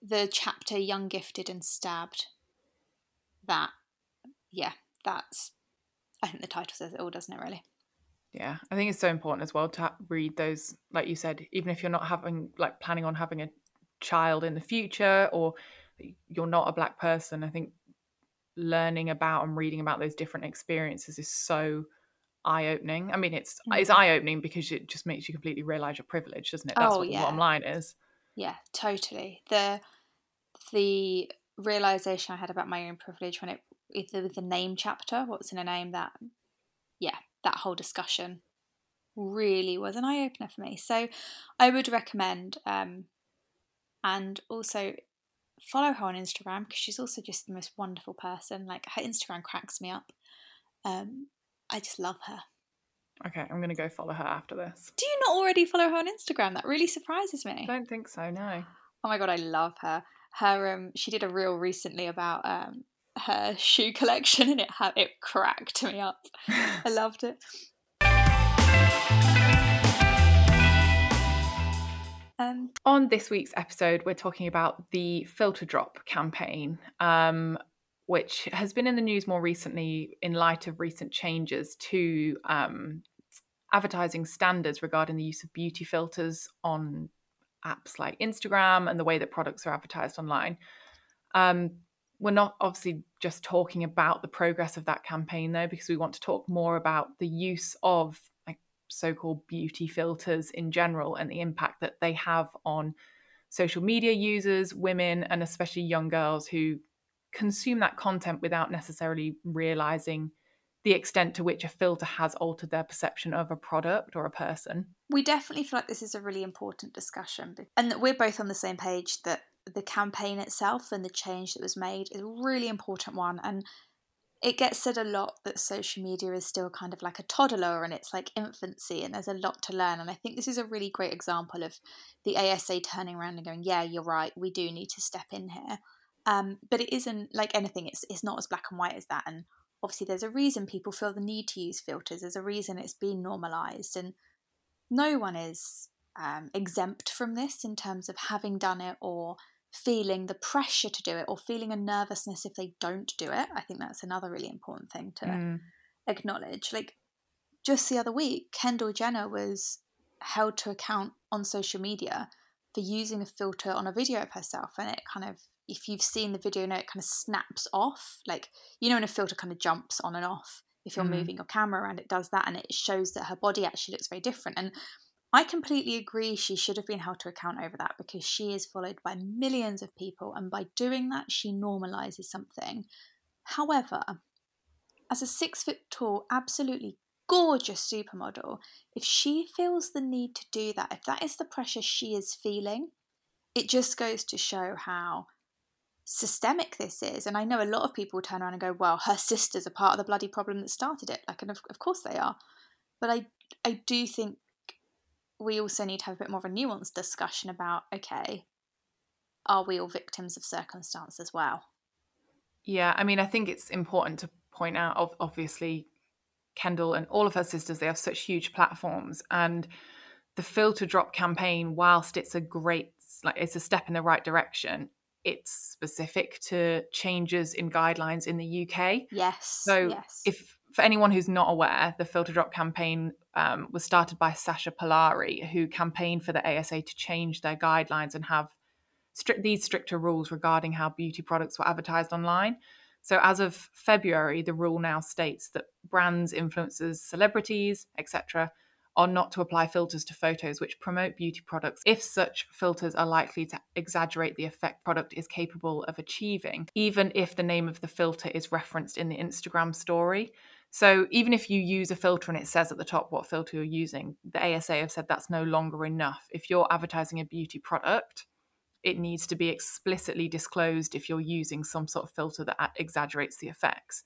the 0.00 0.28
chapter 0.30 0.78
young 0.78 1.08
gifted 1.08 1.50
and 1.50 1.64
stabbed 1.64 2.26
that 3.46 3.70
yeah 4.52 4.72
that's 5.04 5.52
I 6.22 6.28
think 6.28 6.40
the 6.40 6.48
title 6.48 6.74
says 6.74 6.92
it 6.92 7.00
all, 7.00 7.10
doesn't 7.10 7.32
it? 7.32 7.40
Really. 7.40 7.62
Yeah, 8.38 8.58
I 8.70 8.76
think 8.76 8.88
it's 8.88 9.00
so 9.00 9.08
important 9.08 9.42
as 9.42 9.52
well 9.52 9.68
to 9.70 9.92
read 10.08 10.36
those, 10.36 10.76
like 10.92 11.08
you 11.08 11.16
said, 11.16 11.44
even 11.50 11.70
if 11.70 11.82
you're 11.82 11.90
not 11.90 12.06
having 12.06 12.50
like 12.56 12.78
planning 12.78 13.04
on 13.04 13.16
having 13.16 13.42
a 13.42 13.50
child 14.00 14.44
in 14.44 14.54
the 14.54 14.60
future 14.60 15.28
or 15.32 15.54
you're 16.28 16.46
not 16.46 16.68
a 16.68 16.72
black 16.72 17.00
person. 17.00 17.42
I 17.42 17.48
think 17.48 17.72
learning 18.56 19.10
about 19.10 19.44
and 19.44 19.56
reading 19.56 19.80
about 19.80 19.98
those 19.98 20.14
different 20.14 20.46
experiences 20.46 21.18
is 21.18 21.28
so 21.28 21.86
eye 22.44 22.68
opening. 22.68 23.10
I 23.12 23.16
mean, 23.16 23.34
it's 23.34 23.58
mm. 23.68 23.76
it's 23.76 23.90
eye 23.90 24.10
opening 24.10 24.40
because 24.40 24.70
it 24.70 24.88
just 24.88 25.04
makes 25.04 25.28
you 25.28 25.34
completely 25.34 25.64
realize 25.64 25.98
your 25.98 26.04
privilege, 26.04 26.52
doesn't 26.52 26.70
it? 26.70 26.76
That's 26.76 26.94
oh, 26.94 26.98
what 26.98 27.08
yeah. 27.08 27.18
the 27.18 27.24
bottom 27.24 27.38
line 27.38 27.64
is. 27.64 27.96
Yeah, 28.36 28.54
totally. 28.72 29.42
The 29.50 29.80
the 30.72 31.28
realization 31.56 32.34
I 32.34 32.36
had 32.36 32.50
about 32.50 32.68
my 32.68 32.88
own 32.88 32.98
privilege 32.98 33.42
when 33.42 33.50
it 33.50 33.60
either 33.90 34.22
with 34.22 34.34
the 34.34 34.42
name 34.42 34.76
chapter, 34.76 35.24
what's 35.26 35.50
in 35.50 35.58
a 35.58 35.64
name, 35.64 35.90
that 35.90 36.12
yeah, 37.00 37.16
that 37.44 37.56
whole 37.58 37.74
discussion 37.74 38.40
really 39.16 39.76
was 39.78 39.96
an 39.96 40.04
eye 40.04 40.24
opener 40.24 40.48
for 40.48 40.60
me. 40.60 40.76
So 40.76 41.08
I 41.58 41.70
would 41.70 41.88
recommend, 41.88 42.58
um, 42.64 43.04
and 44.04 44.40
also 44.48 44.94
follow 45.60 45.92
her 45.92 46.06
on 46.06 46.14
Instagram 46.14 46.60
because 46.60 46.78
she's 46.78 46.98
also 47.00 47.20
just 47.20 47.46
the 47.46 47.52
most 47.52 47.72
wonderful 47.76 48.14
person. 48.14 48.66
Like 48.66 48.86
her 48.94 49.02
Instagram 49.02 49.42
cracks 49.42 49.80
me 49.80 49.90
up. 49.90 50.12
Um, 50.84 51.26
I 51.70 51.80
just 51.80 51.98
love 51.98 52.16
her. 52.26 52.38
Okay, 53.26 53.44
I'm 53.50 53.60
gonna 53.60 53.74
go 53.74 53.88
follow 53.88 54.14
her 54.14 54.24
after 54.24 54.54
this. 54.54 54.92
Do 54.96 55.04
you 55.04 55.18
not 55.26 55.36
already 55.36 55.64
follow 55.64 55.88
her 55.88 55.96
on 55.96 56.06
Instagram? 56.06 56.54
That 56.54 56.64
really 56.64 56.86
surprises 56.86 57.44
me. 57.44 57.66
I 57.68 57.72
don't 57.72 57.88
think 57.88 58.08
so. 58.08 58.30
No. 58.30 58.64
Oh 59.02 59.08
my 59.08 59.18
god, 59.18 59.28
I 59.28 59.36
love 59.36 59.74
her. 59.80 60.04
Her 60.34 60.74
um, 60.74 60.92
she 60.94 61.10
did 61.10 61.24
a 61.24 61.28
reel 61.28 61.54
recently 61.54 62.06
about 62.06 62.42
um 62.44 62.84
her 63.18 63.54
shoe 63.56 63.92
collection 63.92 64.48
and 64.50 64.60
it 64.60 64.70
had 64.70 64.92
it 64.96 65.20
cracked 65.20 65.82
me 65.82 66.00
up. 66.00 66.26
I 66.48 66.88
loved 66.88 67.24
it. 67.24 67.38
Um, 72.40 72.70
On 72.84 73.08
this 73.08 73.30
week's 73.30 73.52
episode, 73.56 74.02
we're 74.06 74.14
talking 74.14 74.46
about 74.46 74.90
the 74.92 75.24
Filter 75.24 75.64
Drop 75.64 76.04
campaign, 76.06 76.78
um, 77.00 77.58
which 78.06 78.48
has 78.52 78.72
been 78.72 78.86
in 78.86 78.94
the 78.94 79.02
news 79.02 79.26
more 79.26 79.40
recently 79.40 80.16
in 80.22 80.34
light 80.34 80.68
of 80.68 80.78
recent 80.78 81.10
changes 81.10 81.74
to 81.76 82.36
um, 82.44 83.02
advertising 83.72 84.24
standards 84.24 84.82
regarding 84.82 85.16
the 85.16 85.24
use 85.24 85.42
of 85.42 85.52
beauty 85.52 85.84
filters 85.84 86.48
on 86.62 87.08
apps 87.66 87.98
like 87.98 88.18
Instagram 88.20 88.88
and 88.88 89.00
the 89.00 89.04
way 89.04 89.18
that 89.18 89.32
products 89.32 89.66
are 89.66 89.74
advertised 89.74 90.18
online. 90.18 90.58
Um, 91.34 91.72
we're 92.20 92.30
not 92.30 92.56
obviously 92.60 93.02
just 93.20 93.42
talking 93.42 93.84
about 93.84 94.22
the 94.22 94.28
progress 94.28 94.76
of 94.76 94.84
that 94.86 95.04
campaign 95.04 95.52
though 95.52 95.66
because 95.66 95.88
we 95.88 95.96
want 95.96 96.14
to 96.14 96.20
talk 96.20 96.48
more 96.48 96.76
about 96.76 97.18
the 97.18 97.28
use 97.28 97.76
of 97.82 98.20
like 98.46 98.58
so-called 98.88 99.46
beauty 99.46 99.86
filters 99.86 100.50
in 100.50 100.70
general 100.70 101.16
and 101.16 101.30
the 101.30 101.40
impact 101.40 101.80
that 101.80 101.94
they 102.00 102.12
have 102.12 102.48
on 102.64 102.94
social 103.48 103.82
media 103.82 104.12
users 104.12 104.74
women 104.74 105.24
and 105.24 105.42
especially 105.42 105.82
young 105.82 106.08
girls 106.08 106.46
who 106.46 106.78
consume 107.32 107.80
that 107.80 107.96
content 107.96 108.40
without 108.42 108.70
necessarily 108.70 109.36
realizing 109.44 110.30
the 110.84 110.92
extent 110.92 111.34
to 111.34 111.44
which 111.44 111.64
a 111.64 111.68
filter 111.68 112.06
has 112.06 112.34
altered 112.36 112.70
their 112.70 112.84
perception 112.84 113.34
of 113.34 113.50
a 113.50 113.56
product 113.56 114.16
or 114.16 114.24
a 114.24 114.30
person. 114.30 114.86
We 115.10 115.22
definitely 115.22 115.64
feel 115.64 115.78
like 115.78 115.88
this 115.88 116.02
is 116.02 116.14
a 116.14 116.20
really 116.20 116.42
important 116.42 116.94
discussion 116.94 117.56
and 117.76 117.90
that 117.90 118.00
we're 118.00 118.14
both 118.14 118.40
on 118.40 118.48
the 118.48 118.54
same 118.54 118.76
page 118.76 119.22
that 119.22 119.42
the 119.74 119.82
campaign 119.82 120.38
itself 120.38 120.92
and 120.92 121.04
the 121.04 121.10
change 121.10 121.54
that 121.54 121.62
was 121.62 121.76
made 121.76 122.08
is 122.12 122.20
a 122.20 122.26
really 122.26 122.68
important 122.68 123.16
one. 123.16 123.40
And 123.42 123.64
it 124.40 124.56
gets 124.56 124.78
said 124.78 124.96
a 124.96 125.04
lot 125.04 125.40
that 125.44 125.58
social 125.58 126.02
media 126.02 126.32
is 126.32 126.46
still 126.46 126.70
kind 126.70 126.92
of 126.92 127.02
like 127.02 127.18
a 127.18 127.24
toddler 127.24 127.82
and 127.82 127.92
it's 127.92 128.14
like 128.14 128.30
infancy 128.36 129.02
and 129.02 129.14
there's 129.14 129.28
a 129.28 129.34
lot 129.34 129.60
to 129.62 129.76
learn. 129.76 129.98
And 129.98 130.10
I 130.10 130.14
think 130.14 130.36
this 130.36 130.46
is 130.46 130.58
a 130.58 130.64
really 130.64 130.90
great 130.90 131.12
example 131.12 131.64
of 131.64 131.80
the 132.24 132.36
ASA 132.36 132.80
turning 132.80 133.16
around 133.16 133.36
and 133.36 133.44
going, 133.44 133.64
yeah, 133.64 133.82
you're 133.82 134.02
right, 134.02 134.32
we 134.36 134.50
do 134.50 134.70
need 134.70 134.90
to 134.90 135.00
step 135.00 135.26
in 135.32 135.48
here. 135.48 135.78
Um, 136.24 136.58
but 136.70 136.80
it 136.80 136.94
isn't 136.94 137.34
like 137.34 137.54
anything, 137.54 137.86
it's, 137.86 138.04
it's 138.08 138.22
not 138.22 138.38
as 138.38 138.46
black 138.46 138.64
and 138.70 138.78
white 138.78 138.94
as 138.94 139.06
that. 139.06 139.24
And 139.26 139.44
obviously, 139.82 140.06
there's 140.06 140.22
a 140.22 140.30
reason 140.30 140.66
people 140.66 140.92
feel 140.92 141.12
the 141.12 141.20
need 141.20 141.48
to 141.48 141.60
use 141.60 141.80
filters, 141.80 142.20
there's 142.20 142.36
a 142.36 142.42
reason 142.42 142.78
it's 142.78 142.94
been 142.94 143.22
normalized. 143.22 143.96
And 143.96 144.12
no 144.90 145.18
one 145.18 145.36
is 145.36 145.88
um, 146.16 146.50
exempt 146.54 147.10
from 147.10 147.34
this 147.34 147.64
in 147.64 147.76
terms 147.76 148.08
of 148.08 148.16
having 148.28 148.58
done 148.58 148.80
it 148.80 148.96
or 149.00 149.36
feeling 149.72 150.26
the 150.26 150.34
pressure 150.34 150.88
to 150.88 151.02
do 151.02 151.16
it 151.16 151.26
or 151.28 151.36
feeling 151.36 151.72
a 151.72 151.76
nervousness 151.76 152.44
if 152.44 152.54
they 152.54 152.72
don't 152.80 153.12
do 153.18 153.26
it. 153.26 153.48
I 153.54 153.60
think 153.60 153.80
that's 153.80 154.02
another 154.02 154.30
really 154.30 154.48
important 154.48 154.90
thing 154.90 155.12
to 155.16 155.26
mm. 155.26 155.60
acknowledge. 156.06 156.72
Like 156.72 156.94
just 157.64 157.88
the 157.88 157.98
other 157.98 158.12
week, 158.12 158.52
Kendall 158.52 158.92
Jenner 158.92 159.28
was 159.28 159.78
held 160.20 160.56
to 160.58 160.70
account 160.70 161.12
on 161.30 161.44
social 161.44 161.80
media 161.80 162.28
for 162.74 162.80
using 162.80 163.22
a 163.22 163.26
filter 163.26 163.70
on 163.70 163.86
a 163.86 163.92
video 163.92 164.22
of 164.22 164.32
herself 164.32 164.72
and 164.78 164.90
it 164.90 165.02
kind 165.12 165.28
of 165.28 165.40
if 165.68 165.86
you've 165.86 166.02
seen 166.02 166.32
the 166.32 166.38
video, 166.38 166.62
you 166.62 166.68
know 166.68 166.76
it 166.76 166.86
kind 166.86 167.02
of 167.02 167.04
snaps 167.04 167.68
off. 167.74 168.20
Like 168.26 168.48
you 168.80 168.88
know 168.88 168.96
when 168.96 169.04
a 169.04 169.08
filter 169.08 169.34
kind 169.34 169.52
of 169.52 169.58
jumps 169.58 170.00
on 170.00 170.16
and 170.16 170.24
off. 170.24 170.62
If 170.86 170.96
you're 170.96 171.04
mm. 171.04 171.10
moving 171.10 171.36
your 171.36 171.44
camera 171.44 171.82
around, 171.82 172.00
it 172.00 172.08
does 172.08 172.30
that 172.30 172.44
and 172.46 172.56
it 172.56 172.72
shows 172.72 173.12
that 173.12 173.24
her 173.24 173.36
body 173.36 173.66
actually 173.66 173.92
looks 173.92 174.08
very 174.08 174.22
different. 174.22 174.58
And 174.58 174.72
I 175.32 175.44
completely 175.44 175.96
agree 175.96 176.36
she 176.36 176.56
should 176.56 176.76
have 176.78 176.86
been 176.86 177.00
held 177.00 177.20
to 177.20 177.28
account 177.28 177.58
over 177.62 177.76
that 177.76 177.96
because 177.98 178.24
she 178.24 178.54
is 178.54 178.64
followed 178.64 178.98
by 179.04 179.14
millions 179.14 179.82
of 179.82 179.96
people, 179.96 180.34
and 180.34 180.50
by 180.50 180.66
doing 180.74 181.10
that, 181.10 181.30
she 181.30 181.52
normalizes 181.52 182.24
something. 182.24 182.84
However, 183.44 184.02
as 185.10 185.22
a 185.22 185.26
six 185.26 185.62
foot 185.62 185.80
tall, 185.90 186.26
absolutely 186.30 186.96
gorgeous 187.28 187.80
supermodel, 187.80 188.58
if 188.96 189.04
she 189.04 189.46
feels 189.54 189.92
the 189.92 190.00
need 190.00 190.34
to 190.34 190.46
do 190.50 190.72
that, 190.74 190.92
if 190.92 191.02
that 191.04 191.22
is 191.22 191.36
the 191.36 191.44
pressure 191.44 191.82
she 191.82 192.14
is 192.14 192.34
feeling, 192.34 192.88
it 193.54 193.68
just 193.68 193.96
goes 193.98 194.24
to 194.24 194.38
show 194.38 194.74
how 194.76 195.26
systemic 196.04 196.78
this 196.78 197.02
is. 197.02 197.26
And 197.26 197.36
I 197.36 197.44
know 197.44 197.62
a 197.62 197.64
lot 197.64 197.82
of 197.82 197.92
people 197.92 198.22
turn 198.22 198.40
around 198.40 198.54
and 198.54 198.60
go, 198.60 198.72
well, 198.72 199.00
her 199.04 199.16
sisters 199.16 199.66
are 199.66 199.70
part 199.70 199.92
of 199.92 199.98
the 199.98 200.04
bloody 200.04 200.28
problem 200.28 200.60
that 200.60 200.70
started 200.70 201.10
it. 201.10 201.20
Like, 201.28 201.42
and 201.42 201.50
of, 201.50 201.60
of 201.68 201.78
course 201.78 202.00
they 202.00 202.16
are. 202.16 202.36
But 202.98 203.10
I, 203.10 203.26
I 203.62 203.82
do 203.86 204.06
think 204.06 204.38
we 205.38 205.60
also 205.60 205.84
need 205.84 206.00
to 206.00 206.06
have 206.06 206.14
a 206.14 206.18
bit 206.18 206.30
more 206.30 206.38
of 206.38 206.44
a 206.44 206.48
nuanced 206.48 206.94
discussion 206.94 207.50
about 207.50 207.84
okay, 207.94 208.44
are 209.46 209.64
we 209.64 209.80
all 209.80 209.88
victims 209.88 210.36
of 210.36 210.44
circumstance 210.44 211.18
as 211.18 211.32
well? 211.32 211.62
Yeah, 212.64 212.92
I 212.96 213.04
mean, 213.04 213.18
I 213.18 213.26
think 213.26 213.48
it's 213.48 213.70
important 213.70 214.18
to 214.20 214.30
point 214.52 214.76
out, 214.76 215.16
obviously, 215.20 215.86
Kendall 216.54 216.94
and 216.94 217.06
all 217.06 217.26
of 217.26 217.34
her 217.34 217.44
sisters, 217.44 217.78
they 217.78 217.86
have 217.86 217.96
such 217.96 218.20
huge 218.20 218.52
platforms. 218.52 219.22
And 219.30 219.66
the 220.36 220.42
filter 220.42 220.84
drop 220.84 221.14
campaign, 221.14 221.76
whilst 221.76 222.16
it's 222.16 222.34
a 222.34 222.40
great, 222.40 222.92
like, 223.24 223.36
it's 223.38 223.56
a 223.56 223.60
step 223.60 223.84
in 223.88 223.94
the 223.94 224.02
right 224.02 224.22
direction, 224.22 224.90
it's 225.24 225.50
specific 225.50 226.40
to 226.40 226.82
changes 226.92 227.54
in 227.54 227.70
guidelines 227.70 228.26
in 228.26 228.36
the 228.36 228.68
UK. 228.68 229.02
Yes. 229.10 229.46
So 229.64 229.88
yes. 229.88 230.22
if 230.26 230.57
for 230.78 230.82
anyone 230.82 231.10
who's 231.10 231.28
not 231.28 231.50
aware, 231.50 231.92
the 231.98 232.04
filter 232.04 232.32
drop 232.32 232.54
campaign 232.54 233.10
um, 233.34 233.66
was 233.72 233.82
started 233.82 234.16
by 234.16 234.32
Sasha 234.32 234.70
Pallari, 234.70 235.44
who 235.50 235.66
campaigned 235.66 236.24
for 236.24 236.32
the 236.32 236.48
ASA 236.48 236.82
to 236.82 236.94
change 236.94 237.40
their 237.40 237.56
guidelines 237.56 238.14
and 238.14 238.24
have 238.26 238.46
strict, 239.12 239.42
these 239.42 239.64
stricter 239.64 239.98
rules 239.98 240.30
regarding 240.30 240.70
how 240.70 240.90
beauty 240.90 241.20
products 241.20 241.58
were 241.58 241.66
advertised 241.66 242.12
online. 242.12 242.58
So, 243.02 243.18
as 243.24 243.40
of 243.40 243.56
February, 243.72 244.40
the 244.42 244.54
rule 244.54 244.78
now 244.78 245.00
states 245.00 245.50
that 245.54 245.64
brands, 245.90 246.32
influencers, 246.32 246.98
celebrities, 246.98 247.88
etc., 247.98 248.52
are 248.96 249.08
not 249.08 249.32
to 249.32 249.40
apply 249.40 249.66
filters 249.66 250.04
to 250.04 250.14
photos 250.14 250.60
which 250.60 250.78
promote 250.78 251.16
beauty 251.16 251.40
products 251.44 251.82
if 251.86 252.00
such 252.00 252.46
filters 252.52 252.94
are 252.94 253.06
likely 253.06 253.46
to 253.46 253.58
exaggerate 253.74 254.36
the 254.36 254.44
effect 254.44 254.84
product 254.84 255.12
is 255.16 255.26
capable 255.26 255.82
of 255.84 255.98
achieving, 255.98 256.68
even 256.76 257.10
if 257.16 257.34
the 257.34 257.42
name 257.42 257.68
of 257.68 257.80
the 257.80 257.88
filter 257.88 258.28
is 258.32 258.52
referenced 258.52 258.96
in 258.96 259.08
the 259.08 259.18
Instagram 259.18 259.74
story. 259.74 260.30
So 260.70 261.06
even 261.10 261.32
if 261.32 261.48
you 261.48 261.60
use 261.60 261.90
a 261.90 261.96
filter 261.96 262.30
and 262.30 262.40
it 262.40 262.46
says 262.46 262.70
at 262.70 262.78
the 262.78 262.84
top 262.84 263.10
what 263.10 263.26
filter 263.26 263.56
you're 263.56 263.64
using, 263.64 264.16
the 264.30 264.54
ASA 264.56 264.74
have 264.74 264.92
said 264.92 265.06
that's 265.08 265.30
no 265.30 265.42
longer 265.42 265.86
enough. 265.86 266.26
If 266.30 266.50
you're 266.50 266.68
advertising 266.70 267.20
a 267.20 267.24
beauty 267.24 267.58
product, 267.58 268.26
it 268.82 268.98
needs 268.98 269.26
to 269.28 269.36
be 269.36 269.48
explicitly 269.48 270.28
disclosed 270.28 270.94
if 270.94 271.08
you're 271.08 271.20
using 271.20 271.64
some 271.64 271.88
sort 271.88 272.04
of 272.04 272.10
filter 272.10 272.44
that 272.44 272.72
exaggerates 272.76 273.38
the 273.38 273.48
effects. 273.48 274.04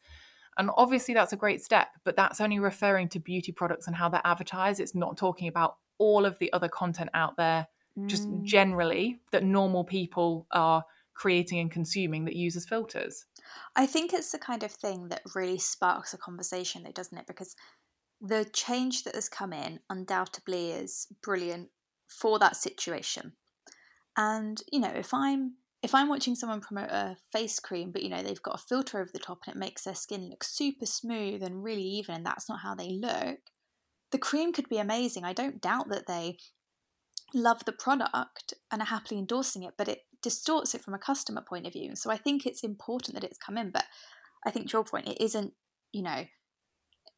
And 0.59 0.71
obviously, 0.77 1.15
that's 1.15 1.33
a 1.33 1.37
great 1.37 1.63
step, 1.63 1.89
but 2.05 2.17
that's 2.17 2.41
only 2.41 2.59
referring 2.59 3.09
to 3.11 3.19
beauty 3.19 3.53
products 3.53 3.87
and 3.87 3.97
how 3.97 4.09
they're 4.09 4.21
advertised. 4.25 4.81
It's 4.81 4.95
not 4.95 5.17
talking 5.17 5.49
about 5.49 5.77
all 5.99 6.27
of 6.27 6.39
the 6.39 6.53
other 6.53 6.69
content 6.69 7.11
out 7.15 7.37
there, 7.37 7.67
mm. 7.99 8.07
just 8.07 8.29
generally 8.43 9.21
that 9.33 9.45
normal 9.45 9.85
people 9.85 10.47
are 10.51 10.85
creating 11.15 11.59
and 11.59 11.71
consuming 11.71 12.25
that 12.27 12.37
uses 12.37 12.67
filters. 12.67 13.25
I 13.77 13.87
think 13.87 14.13
it's 14.13 14.33
the 14.33 14.39
kind 14.39 14.63
of 14.63 14.73
thing 14.73 15.09
that 15.09 15.23
really 15.35 15.59
sparks 15.59 16.15
a 16.15 16.19
conversation, 16.19 16.83
though, 16.83 16.93
doesn't 16.93 17.17
it? 17.17 17.27
Because 17.27 17.55
the 18.21 18.45
change 18.53 19.05
that 19.05 19.15
has 19.15 19.29
come 19.29 19.53
in 19.53 19.81
undoubtedly 19.91 20.71
is 20.71 21.09
brilliant 21.23 21.71
for 22.07 22.39
that 22.39 22.57
situation. 22.57 23.33
And, 24.17 24.63
you 24.71 24.81
know, 24.81 24.93
if 24.95 25.13
I'm 25.13 25.55
if 25.83 25.97
I'm 25.97 26.09
watching 26.09 26.37
someone 26.37 26.61
promote 26.61 26.91
a 26.91 27.17
face 27.33 27.59
cream, 27.59 27.91
but 27.91 28.03
you 28.03 28.09
know, 28.09 28.23
they've 28.23 28.41
got 28.41 28.55
a 28.55 28.67
filter 28.69 29.01
over 29.01 29.11
the 29.13 29.19
top 29.19 29.41
and 29.47 29.57
it 29.57 29.59
makes 29.59 29.83
their 29.83 29.97
skin 29.97 30.31
look 30.31 30.45
super 30.45 30.87
smooth 30.87 31.43
and 31.43 31.65
really 31.65 31.83
even, 31.83 32.15
and 32.15 32.25
that's 32.25 32.49
not 32.49 32.61
how 32.61 32.75
they 32.75 32.91
look, 32.91 33.39
the 34.13 34.19
cream 34.19 34.53
could 34.53 34.69
be 34.69 34.79
amazing. 34.79 35.25
I 35.25 35.33
don't 35.33 35.61
doubt 35.61 35.89
that 35.89 36.07
they 36.07 36.37
love 37.35 37.65
the 37.65 37.73
product 37.73 38.55
and 38.71 38.83
are 38.83 38.87
happily 38.87 39.19
endorsing 39.19 39.63
it, 39.63 39.75
but 39.77 39.89
it 39.89 40.01
distorts 40.23 40.75
it 40.75 40.83
from 40.83 40.95
a 40.95 40.99
customer 40.99 41.43
point 41.47 41.67
of 41.67 41.73
view. 41.73 41.97
So 41.97 42.11
I 42.11 42.17
think 42.17 42.47
it's 42.47 42.63
important 42.63 43.15
that 43.15 43.25
it's 43.25 43.39
come 43.39 43.59
in. 43.59 43.71
But 43.71 43.85
I 44.47 44.51
think 44.51 44.69
to 44.69 44.79
your 44.79 44.85
point, 44.85 45.09
it 45.09 45.21
isn't, 45.21 45.53
you 45.93 46.03
know, 46.03 46.25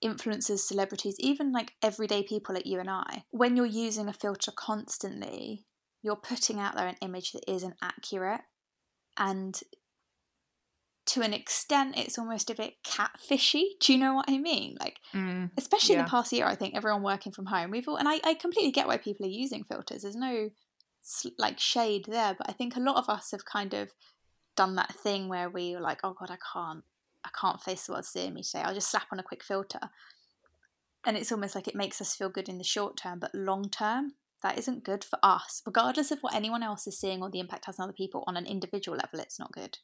influencers, 0.03 0.61
celebrities, 0.61 1.17
even 1.19 1.53
like 1.53 1.73
everyday 1.83 2.23
people 2.23 2.55
like 2.55 2.67
you 2.67 2.81
and 2.81 2.91
I. 2.91 3.25
When 3.31 3.57
you're 3.57 3.67
using 3.67 4.09
a 4.09 4.13
filter 4.13 4.53
constantly, 4.55 5.65
you're 6.03 6.17
putting 6.17 6.61
out 6.61 6.77
there 6.77 6.87
an 6.87 6.97
image 7.01 7.33
that 7.33 7.51
isn't 7.51 7.77
accurate 7.83 8.43
and 9.17 9.59
to 11.07 11.21
an 11.21 11.35
extent 11.35 11.95
it's 11.97 12.19
almost 12.19 12.51
a 12.51 12.55
bit 12.55 12.75
catfishy 12.85 13.65
do 13.81 13.93
you 13.93 13.99
know 13.99 14.15
what 14.15 14.25
i 14.29 14.39
mean 14.39 14.77
like 14.81 14.99
mm, 15.13 15.51
especially 15.57 15.95
yeah. 15.95 16.01
in 16.01 16.05
the 16.05 16.11
past 16.11 16.33
year 16.33 16.47
i 16.47 16.55
think 16.55 16.75
everyone 16.75 17.03
working 17.03 17.33
from 17.33 17.47
home 17.47 17.71
we've 17.71 17.89
all 17.89 17.97
and 17.97 18.09
I, 18.09 18.21
I 18.25 18.35
completely 18.35 18.73
get 18.73 18.87
why 18.87 18.97
people 18.97 19.27
are 19.27 19.31
using 19.31 19.65
filters 19.65 20.03
there's 20.03 20.17
no 20.17 20.51
like 21.39 21.61
shade 21.61 22.07
there 22.09 22.35
but 22.37 22.49
i 22.49 22.53
think 22.53 22.77
a 22.77 22.81
lot 22.81 22.97
of 22.97 23.09
us 23.09 23.31
have 23.33 23.45
kind 23.45 23.75
of 23.75 23.91
done 24.57 24.77
that 24.77 24.95
thing 24.95 25.29
where 25.29 25.51
we 25.51 25.75
are 25.75 25.81
like 25.81 26.01
oh 26.03 26.15
god 26.19 26.31
i 26.31 26.39
can't 26.53 26.85
i 27.25 27.29
can't 27.39 27.61
face 27.61 27.87
the 27.87 27.93
world 27.93 28.05
seeing 28.05 28.33
me 28.33 28.43
today 28.43 28.63
i'll 28.63 28.75
just 28.75 28.91
slap 28.91 29.07
on 29.13 29.19
a 29.19 29.25
quick 29.25 29.43
filter 29.43 29.81
and 31.05 31.17
it's 31.17 31.31
almost 31.31 31.55
like 31.55 31.69
it 31.69 31.75
makes 31.75 32.01
us 32.01 32.15
feel 32.15 32.31
good 32.31 32.49
in 32.49 32.59
the 32.59 32.65
short 32.65 32.97
term 32.97 33.19
but 33.19 33.35
long 33.35 33.69
term 33.69 34.13
that 34.45 34.59
isn't 34.59 34.85
good 34.85 35.03
for 35.03 35.19
us. 35.23 35.63
Regardless 35.65 36.11
of 36.11 36.21
what 36.21 36.35
anyone 36.35 36.63
else 36.63 36.87
is 36.87 37.01
seeing 37.01 37.23
or 37.23 37.31
the 37.31 37.41
impact 37.41 37.65
has 37.65 37.81
on 37.81 37.85
other 37.85 37.95
people 37.95 38.23
on 38.27 38.37
an 38.37 38.45
individual 38.47 38.97
level, 38.97 39.19
it's 39.19 39.39
not 39.39 39.51
good. 39.51 39.79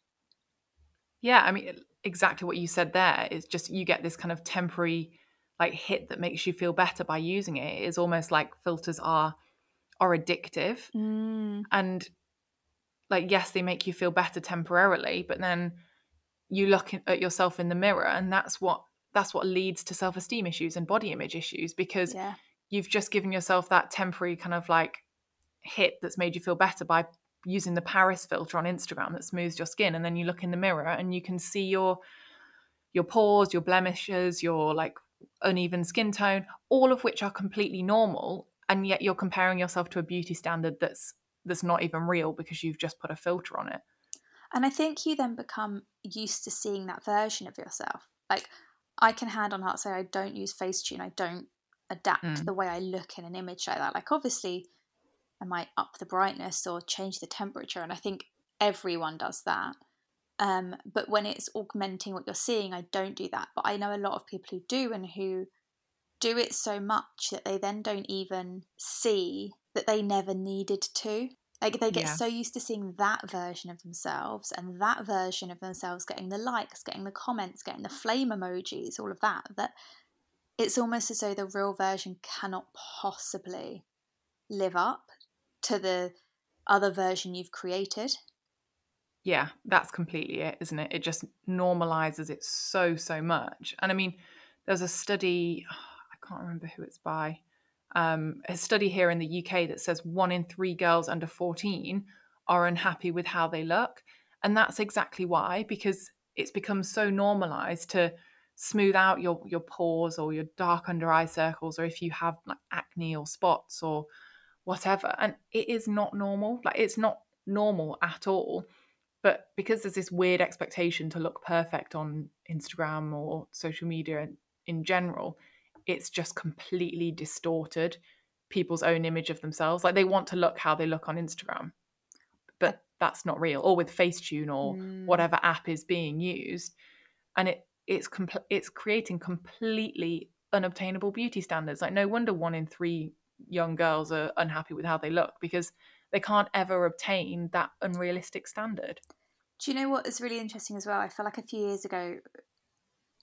Yeah, 1.21 1.41
I 1.41 1.53
mean, 1.53 1.75
exactly 2.05 2.47
what 2.47 2.57
you 2.57 2.67
said 2.67 2.93
there 2.93 3.29
is 3.31 3.45
just 3.45 3.71
you 3.71 3.85
get 3.85 4.03
this 4.03 4.17
kind 4.17 4.33
of 4.33 4.43
temporary 4.43 5.13
like 5.59 5.75
hit 5.75 6.09
that 6.09 6.21
makes 6.21 6.47
you 6.47 6.53
feel 6.53 6.73
better 6.73 7.05
by 7.05 7.19
using 7.19 7.57
it. 7.57 7.83
It's 7.83 7.99
almost 7.99 8.31
like 8.31 8.51
filters 8.65 8.99
are 8.99 9.35
are 10.01 10.17
addictive. 10.17 10.79
Mm. 10.97 11.65
And 11.71 12.09
like 13.11 13.31
yes, 13.31 13.51
they 13.51 13.63
make 13.63 13.87
you 13.87 13.93
feel 13.93 14.11
better 14.11 14.41
temporarily, 14.41 15.25
but 15.27 15.41
then 15.41 15.73
you 16.49 16.67
look 16.67 16.93
at 17.07 17.21
yourself 17.21 17.61
in 17.61 17.69
the 17.69 17.75
mirror 17.75 18.07
and 18.07 18.33
that's 18.33 18.61
what 18.61 18.83
that's 19.13 19.35
what 19.35 19.47
leads 19.47 19.85
to 19.85 19.95
self-esteem 19.95 20.47
issues 20.47 20.77
and 20.77 20.87
body 20.87 21.13
image 21.13 21.35
issues 21.35 21.75
because 21.75 22.15
yeah 22.15 22.35
you've 22.71 22.89
just 22.89 23.11
given 23.11 23.33
yourself 23.33 23.69
that 23.69 23.91
temporary 23.91 24.37
kind 24.37 24.55
of 24.55 24.69
like 24.69 25.05
hit 25.63 25.95
that's 26.01 26.17
made 26.17 26.35
you 26.35 26.41
feel 26.41 26.55
better 26.55 26.85
by 26.85 27.05
using 27.45 27.75
the 27.75 27.83
Paris 27.83 28.27
filter 28.27 28.59
on 28.59 28.65
Instagram 28.65 29.13
that 29.13 29.25
smooths 29.25 29.59
your 29.59 29.67
skin 29.67 29.95
and 29.95 30.05
then 30.05 30.17
you 30.17 30.25
look 30.25 30.43
in 30.43 30.51
the 30.51 30.57
mirror 30.57 30.89
and 30.89 31.15
you 31.15 31.23
can 31.23 31.39
see 31.39 31.65
your 31.65 31.99
your 32.93 33.05
pores, 33.05 33.53
your 33.53 33.63
blemishes, 33.63 34.43
your 34.43 34.75
like 34.75 34.99
uneven 35.43 35.85
skin 35.85 36.11
tone, 36.11 36.45
all 36.69 36.93
of 36.93 37.05
which 37.05 37.23
are 37.23 37.31
completely 37.31 37.83
normal 37.83 38.49
and 38.69 38.87
yet 38.87 39.03
you're 39.03 39.15
comparing 39.15 39.59
yourself 39.59 39.91
to 39.91 39.99
a 39.99 40.03
beauty 40.03 40.35
standard 40.35 40.77
that's 40.81 41.15
that's 41.45 41.63
not 41.63 41.83
even 41.83 42.03
real 42.03 42.33
because 42.33 42.63
you've 42.63 42.79
just 42.79 43.01
put 43.01 43.11
a 43.11 43.17
filter 43.17 43.59
on 43.59 43.69
it. 43.69 43.81
And 44.53 44.67
I 44.67 44.71
think 44.71 45.07
you 45.07 45.17
then 45.17 45.37
become 45.37 45.83
used 46.03 46.45
to 46.45 46.51
seeing 46.51 46.87
that 46.87 47.05
version 47.05 47.47
of 47.47 47.57
yourself. 47.57 48.09
Like 48.29 48.49
I 48.99 49.13
can 49.13 49.29
hand 49.29 49.53
on 49.53 49.63
heart 49.63 49.79
say 49.79 49.91
I 49.91 50.03
don't 50.03 50.37
use 50.37 50.55
Facetune, 50.55 51.01
I 51.01 51.13
don't 51.17 51.47
adapt 51.91 52.25
mm. 52.25 52.45
the 52.45 52.53
way 52.53 52.69
I 52.69 52.79
look 52.79 53.19
in 53.19 53.25
an 53.25 53.35
image 53.35 53.67
like 53.67 53.79
that. 53.79 53.95
Like 53.95 54.13
obviously 54.13 54.67
I 55.43 55.47
might 55.47 55.69
up 55.77 55.99
the 55.99 56.07
brightness 56.07 56.67
or 56.67 56.81
change 56.81 57.21
the 57.21 57.27
temperature 57.27 57.81
and 57.81 57.93
I 57.93 57.97
think 57.97 58.27
everyone 58.61 59.19
does 59.19 59.43
that. 59.47 59.77
Um, 60.39 60.77
but 60.91 61.09
when 61.09 61.27
it's 61.27 61.51
augmenting 61.55 62.15
what 62.15 62.25
you're 62.27 62.35
seeing, 62.35 62.73
I 62.73 62.85
don't 62.93 63.15
do 63.15 63.29
that. 63.33 63.49
But 63.55 63.67
I 63.67 63.77
know 63.77 63.95
a 63.95 63.99
lot 63.99 64.15
of 64.15 64.27
people 64.27 64.49
who 64.51 64.63
do 64.69 64.93
and 64.93 65.07
who 65.07 65.47
do 66.19 66.39
it 66.39 66.55
so 66.55 66.81
much 66.81 67.29
that 67.31 67.45
they 67.45 67.59
then 67.59 67.83
don't 67.83 68.07
even 68.09 68.63
see 68.79 69.53
that 69.75 69.87
they 69.87 70.03
never 70.03 70.35
needed 70.35 70.81
to. 70.81 71.29
Like 71.61 71.79
they 71.79 71.91
get 71.91 72.05
yeah. 72.05 72.15
so 72.15 72.27
used 72.27 72.55
to 72.55 72.61
seeing 72.61 72.95
that 72.97 73.31
version 73.31 73.71
of 73.71 73.83
themselves 73.83 74.51
and 74.57 74.81
that 74.81 75.05
version 75.05 75.51
of 75.51 75.61
themselves 75.61 76.07
getting 76.07 76.31
the 76.31 76.39
likes, 76.39 76.83
getting 76.83 77.05
the 77.05 77.11
comments, 77.11 77.63
getting 77.63 77.83
the 77.83 77.91
flame 77.91 78.31
emojis, 78.31 78.99
all 78.99 79.11
of 79.11 79.21
that, 79.21 79.45
that 79.59 79.73
it's 80.57 80.79
almost 80.79 81.11
as 81.11 81.21
though 81.21 81.35
the 81.35 81.47
real 81.47 81.75
version 81.75 82.17
cannot 82.23 82.67
possibly 83.03 83.85
live 84.49 84.75
up 84.75 85.11
to 85.63 85.79
the 85.79 86.13
other 86.67 86.91
version 86.91 87.35
you've 87.35 87.51
created. 87.51 88.17
Yeah, 89.23 89.49
that's 89.65 89.91
completely 89.91 90.41
it, 90.41 90.57
isn't 90.61 90.79
it? 90.79 90.93
It 90.93 91.03
just 91.03 91.25
normalizes 91.49 92.31
it 92.31 92.43
so, 92.43 92.97
so 92.97 93.21
much. 93.21 93.75
And 93.81 93.93
I 93.93 93.95
mean, 93.95 94.15
there's 94.67 94.81
a 94.81 94.89
study, 94.89 95.67
I 95.71 96.27
can't 96.27 96.41
remember 96.41 96.71
who 96.75 96.83
it's 96.83 96.99
by, 96.99 97.39
um, 97.95 98.41
a 98.49 98.57
study 98.57 98.89
here 98.89 99.11
in 99.11 99.19
the 99.19 99.45
UK 99.45 99.69
that 99.69 99.81
says 99.81 100.05
one 100.05 100.33
in 100.33 100.45
three 100.45 100.75
girls 100.75 101.09
under 101.09 101.27
14 101.27 102.05
are 102.47 102.67
unhappy 102.67 103.11
with 103.11 103.27
how 103.27 103.49
they 103.49 103.65
look. 103.65 104.03
And 104.43 104.57
that's 104.57 104.81
exactly 104.81 105.27
why, 105.27 105.65
because 105.69 106.11
it's 106.37 106.51
become 106.51 106.83
so 106.83 107.11
normalized 107.11 107.91
to 107.91 108.13
smooth 108.55 108.95
out 108.95 109.23
your 109.23 109.41
your 109.47 109.61
pores 109.61 110.19
or 110.19 110.35
your 110.35 110.45
dark 110.59 110.89
under 110.91 111.11
eye 111.11 111.25
circles 111.25 111.79
or 111.79 111.85
if 111.87 112.03
you 112.03 112.11
have 112.11 112.37
like 112.45 112.59
acne 112.71 113.17
or 113.17 113.27
spots 113.27 113.83
or 113.83 114.05
whatever 114.65 115.15
and 115.19 115.35
it 115.53 115.69
is 115.69 115.89
not 115.89 116.15
normal 116.15 116.61
like 116.65 116.79
it's 116.79 116.99
not 116.99 117.21
normal 117.47 117.99
at 118.03 118.27
all 118.27 118.65
but 119.23 119.49
because 119.57 119.83
there's 119.83 119.95
this 119.95 120.11
weird 120.11 120.41
expectation 120.41 121.11
to 121.11 121.19
look 121.19 121.45
perfect 121.45 121.95
on 121.95 122.29
Instagram 122.51 123.13
or 123.13 123.47
social 123.51 123.89
media 123.89 124.29
in 124.67 124.85
general 124.85 125.39
it's 125.87 126.11
just 126.11 126.35
completely 126.37 127.11
distorted 127.11 127.97
people's 128.49 128.83
own 128.83 129.05
image 129.05 129.31
of 129.31 129.41
themselves 129.41 129.83
like 129.85 129.95
they 129.95 130.05
want 130.05 130.27
to 130.27 130.37
look 130.37 130.59
how 130.59 130.75
they 130.75 130.87
look 130.87 131.09
on 131.09 131.17
Instagram 131.17 131.73
but 132.59 132.83
that's 132.99 133.25
not 133.25 133.41
real 133.41 133.61
or 133.63 133.75
with 133.75 133.95
Facetune 133.95 134.55
or 134.55 134.75
mm. 134.75 135.07
whatever 135.07 135.39
app 135.43 135.69
is 135.69 135.85
being 135.85 136.21
used 136.21 136.75
and 137.37 137.49
it 137.49 137.67
it's 137.87 138.09
compl- 138.09 138.45
it's 138.51 138.69
creating 138.69 139.19
completely 139.19 140.31
unobtainable 140.53 141.11
beauty 141.11 141.41
standards. 141.41 141.83
Like 141.83 141.93
no 141.93 142.07
wonder 142.07 142.33
one 142.33 142.55
in 142.55 142.67
three 142.67 143.13
young 143.49 143.77
girls 143.77 144.13
are 144.13 144.33
unhappy 144.37 144.75
with 144.75 144.85
how 144.85 144.99
they 144.99 145.11
look 145.11 145.35
because 145.41 145.73
they 146.13 146.21
can't 146.21 146.49
ever 146.55 146.85
obtain 146.85 147.51
that 147.53 147.71
unrealistic 147.83 148.47
standard. 148.47 149.01
Do 149.59 149.71
you 149.71 149.79
know 149.79 149.89
what 149.89 150.07
is 150.07 150.21
really 150.21 150.39
interesting 150.39 150.77
as 150.77 150.87
well? 150.87 150.99
I 150.99 151.09
feel 151.09 151.25
like 151.25 151.39
a 151.39 151.43
few 151.43 151.67
years 151.67 151.85
ago, 151.85 152.19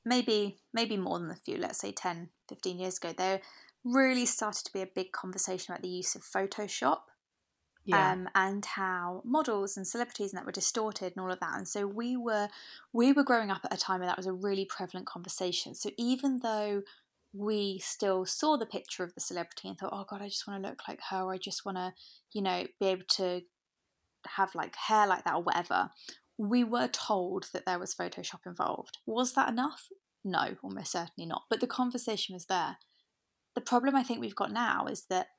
maybe 0.06 0.60
maybe 0.73 0.97
more 0.97 1.19
than 1.19 1.32
a 1.32 1.36
few, 1.36 1.58
let's 1.58 1.80
say 1.80 1.91
10, 1.91 2.30
15 2.47 2.80
years 2.80 2.97
ago, 2.97 3.13
there 3.17 3.41
really 3.84 4.25
started 4.25 4.65
to 4.65 4.73
be 4.73 4.82
a 4.82 4.88
big 4.88 5.12
conversation 5.12 5.73
about 5.73 5.82
the 5.82 5.89
use 5.89 6.15
of 6.15 6.21
Photoshop 6.21 6.99
yeah. 7.88 8.12
um, 8.12 8.30
and 8.36 8.65
how 8.65 9.21
models 9.25 9.77
and 9.77 9.88
celebrities 9.88 10.32
and 10.32 10.38
that 10.38 10.45
were 10.45 10.51
distorted 10.51 11.13
and 11.15 11.23
all 11.23 11.32
of 11.32 11.39
that. 11.39 11.56
And 11.56 11.67
so 11.67 11.88
we 11.88 12.17
were 12.17 12.49
we 12.93 13.13
were 13.13 13.23
growing 13.23 13.49
up 13.49 13.62
at 13.63 13.73
a 13.73 13.77
time 13.77 14.01
where 14.01 14.10
that 14.10 14.17
was 14.17 14.27
a 14.27 14.34
really 14.34 14.65
prevalent 14.65 15.08
conversation. 15.08 15.73
So 15.73 15.89
even 15.97 16.39
though 16.43 16.84
we 17.34 17.80
still 17.80 18.26
saw 18.26 18.58
the 18.58 18.66
picture 18.66 19.04
of 19.04 19.13
the 19.13 19.22
celebrity 19.22 19.68
and 19.68 19.78
thought, 19.78 19.94
oh 19.94 20.06
God, 20.10 20.22
I 20.22 20.28
just 20.28 20.48
want 20.48 20.63
to 20.63 20.70
look 20.70 20.88
like 20.88 21.00
her, 21.10 21.24
or 21.24 21.34
I 21.34 21.38
just 21.38 21.66
want 21.66 21.78
to, 21.78 21.94
you 22.34 22.42
know, 22.42 22.66
be 22.80 22.88
able 22.88 23.06
to 23.10 23.42
have 24.28 24.56
like 24.56 24.76
hair 24.76 25.06
like 25.08 25.24
that 25.26 25.36
or 25.36 25.44
whatever. 25.44 25.90
We 26.38 26.63
were 26.63 26.88
told 26.88 27.50
that 27.54 27.66
there 27.66 27.80
was 27.80 27.96
Photoshop 27.96 28.46
involved. 28.46 28.98
Was 29.06 29.34
that 29.34 29.50
enough? 29.50 29.88
No, 30.24 30.56
almost 30.63 30.92
certainly 30.92 31.28
not. 31.28 31.44
But 31.50 31.62
the 31.62 31.68
conversation 31.68 32.34
was 32.34 32.46
there. 32.46 32.78
the 33.58 33.62
problem 33.62 33.96
I 33.96 34.04
think 34.04 34.22
we've 34.22 34.36
got 34.36 34.52
now 34.52 34.86
is 34.86 35.06
that 35.10 35.30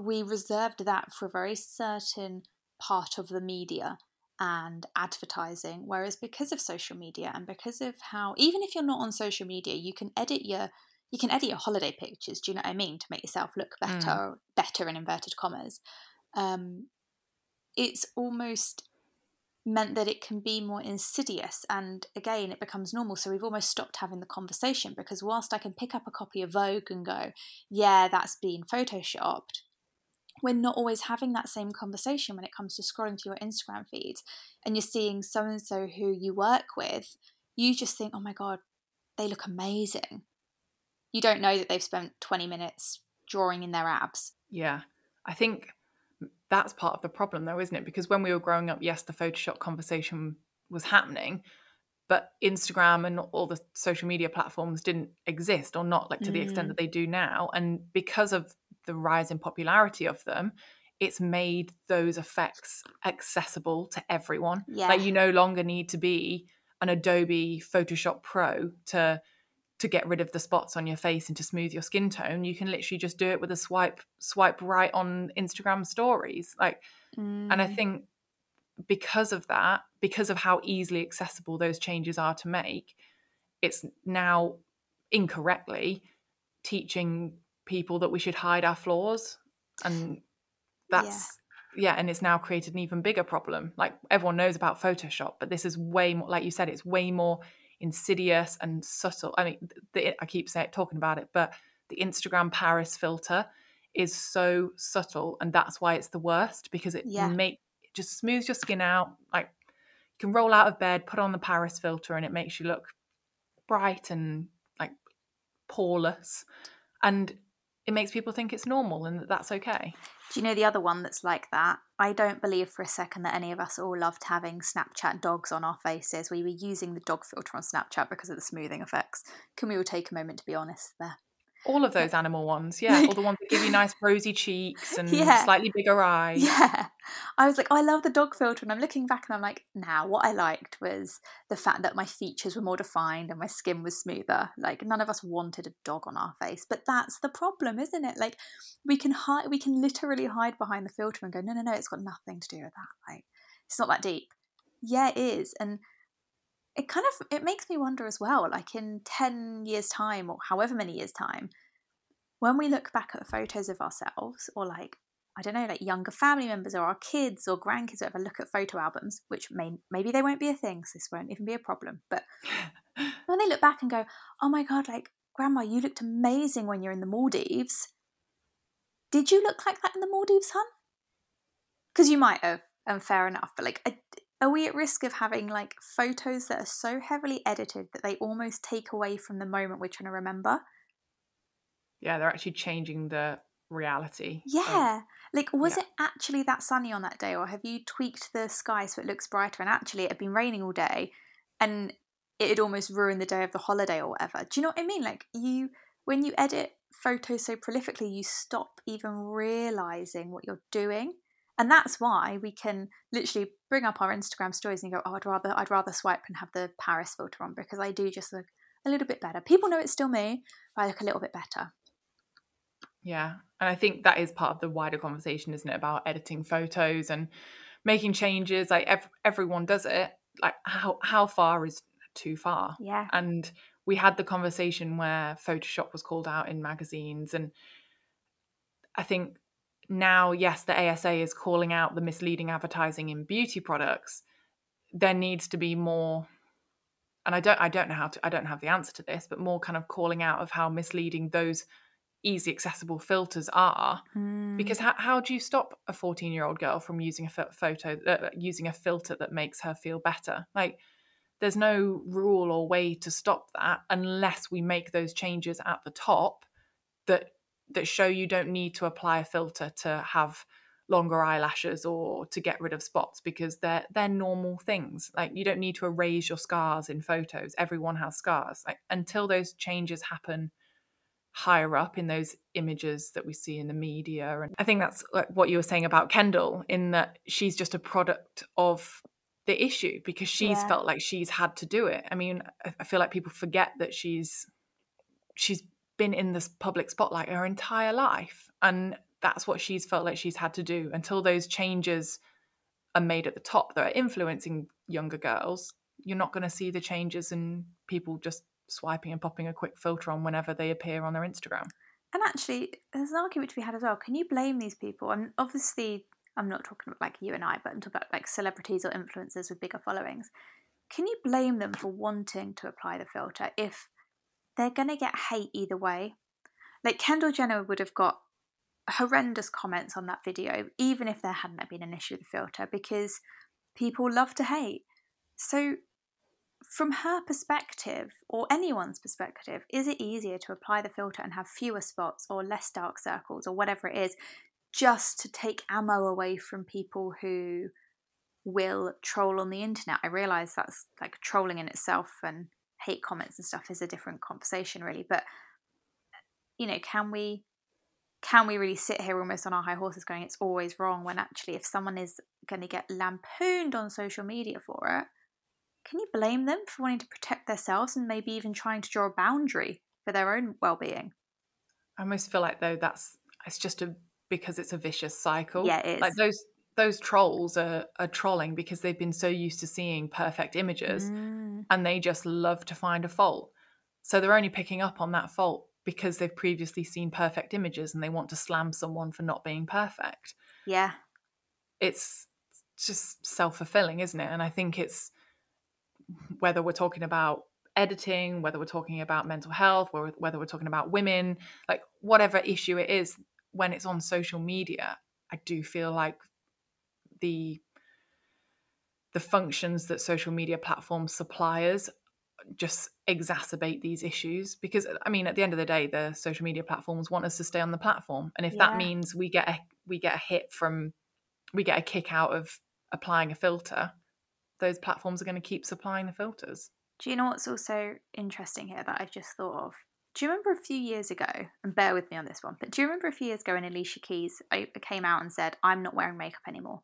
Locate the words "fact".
141.56-141.82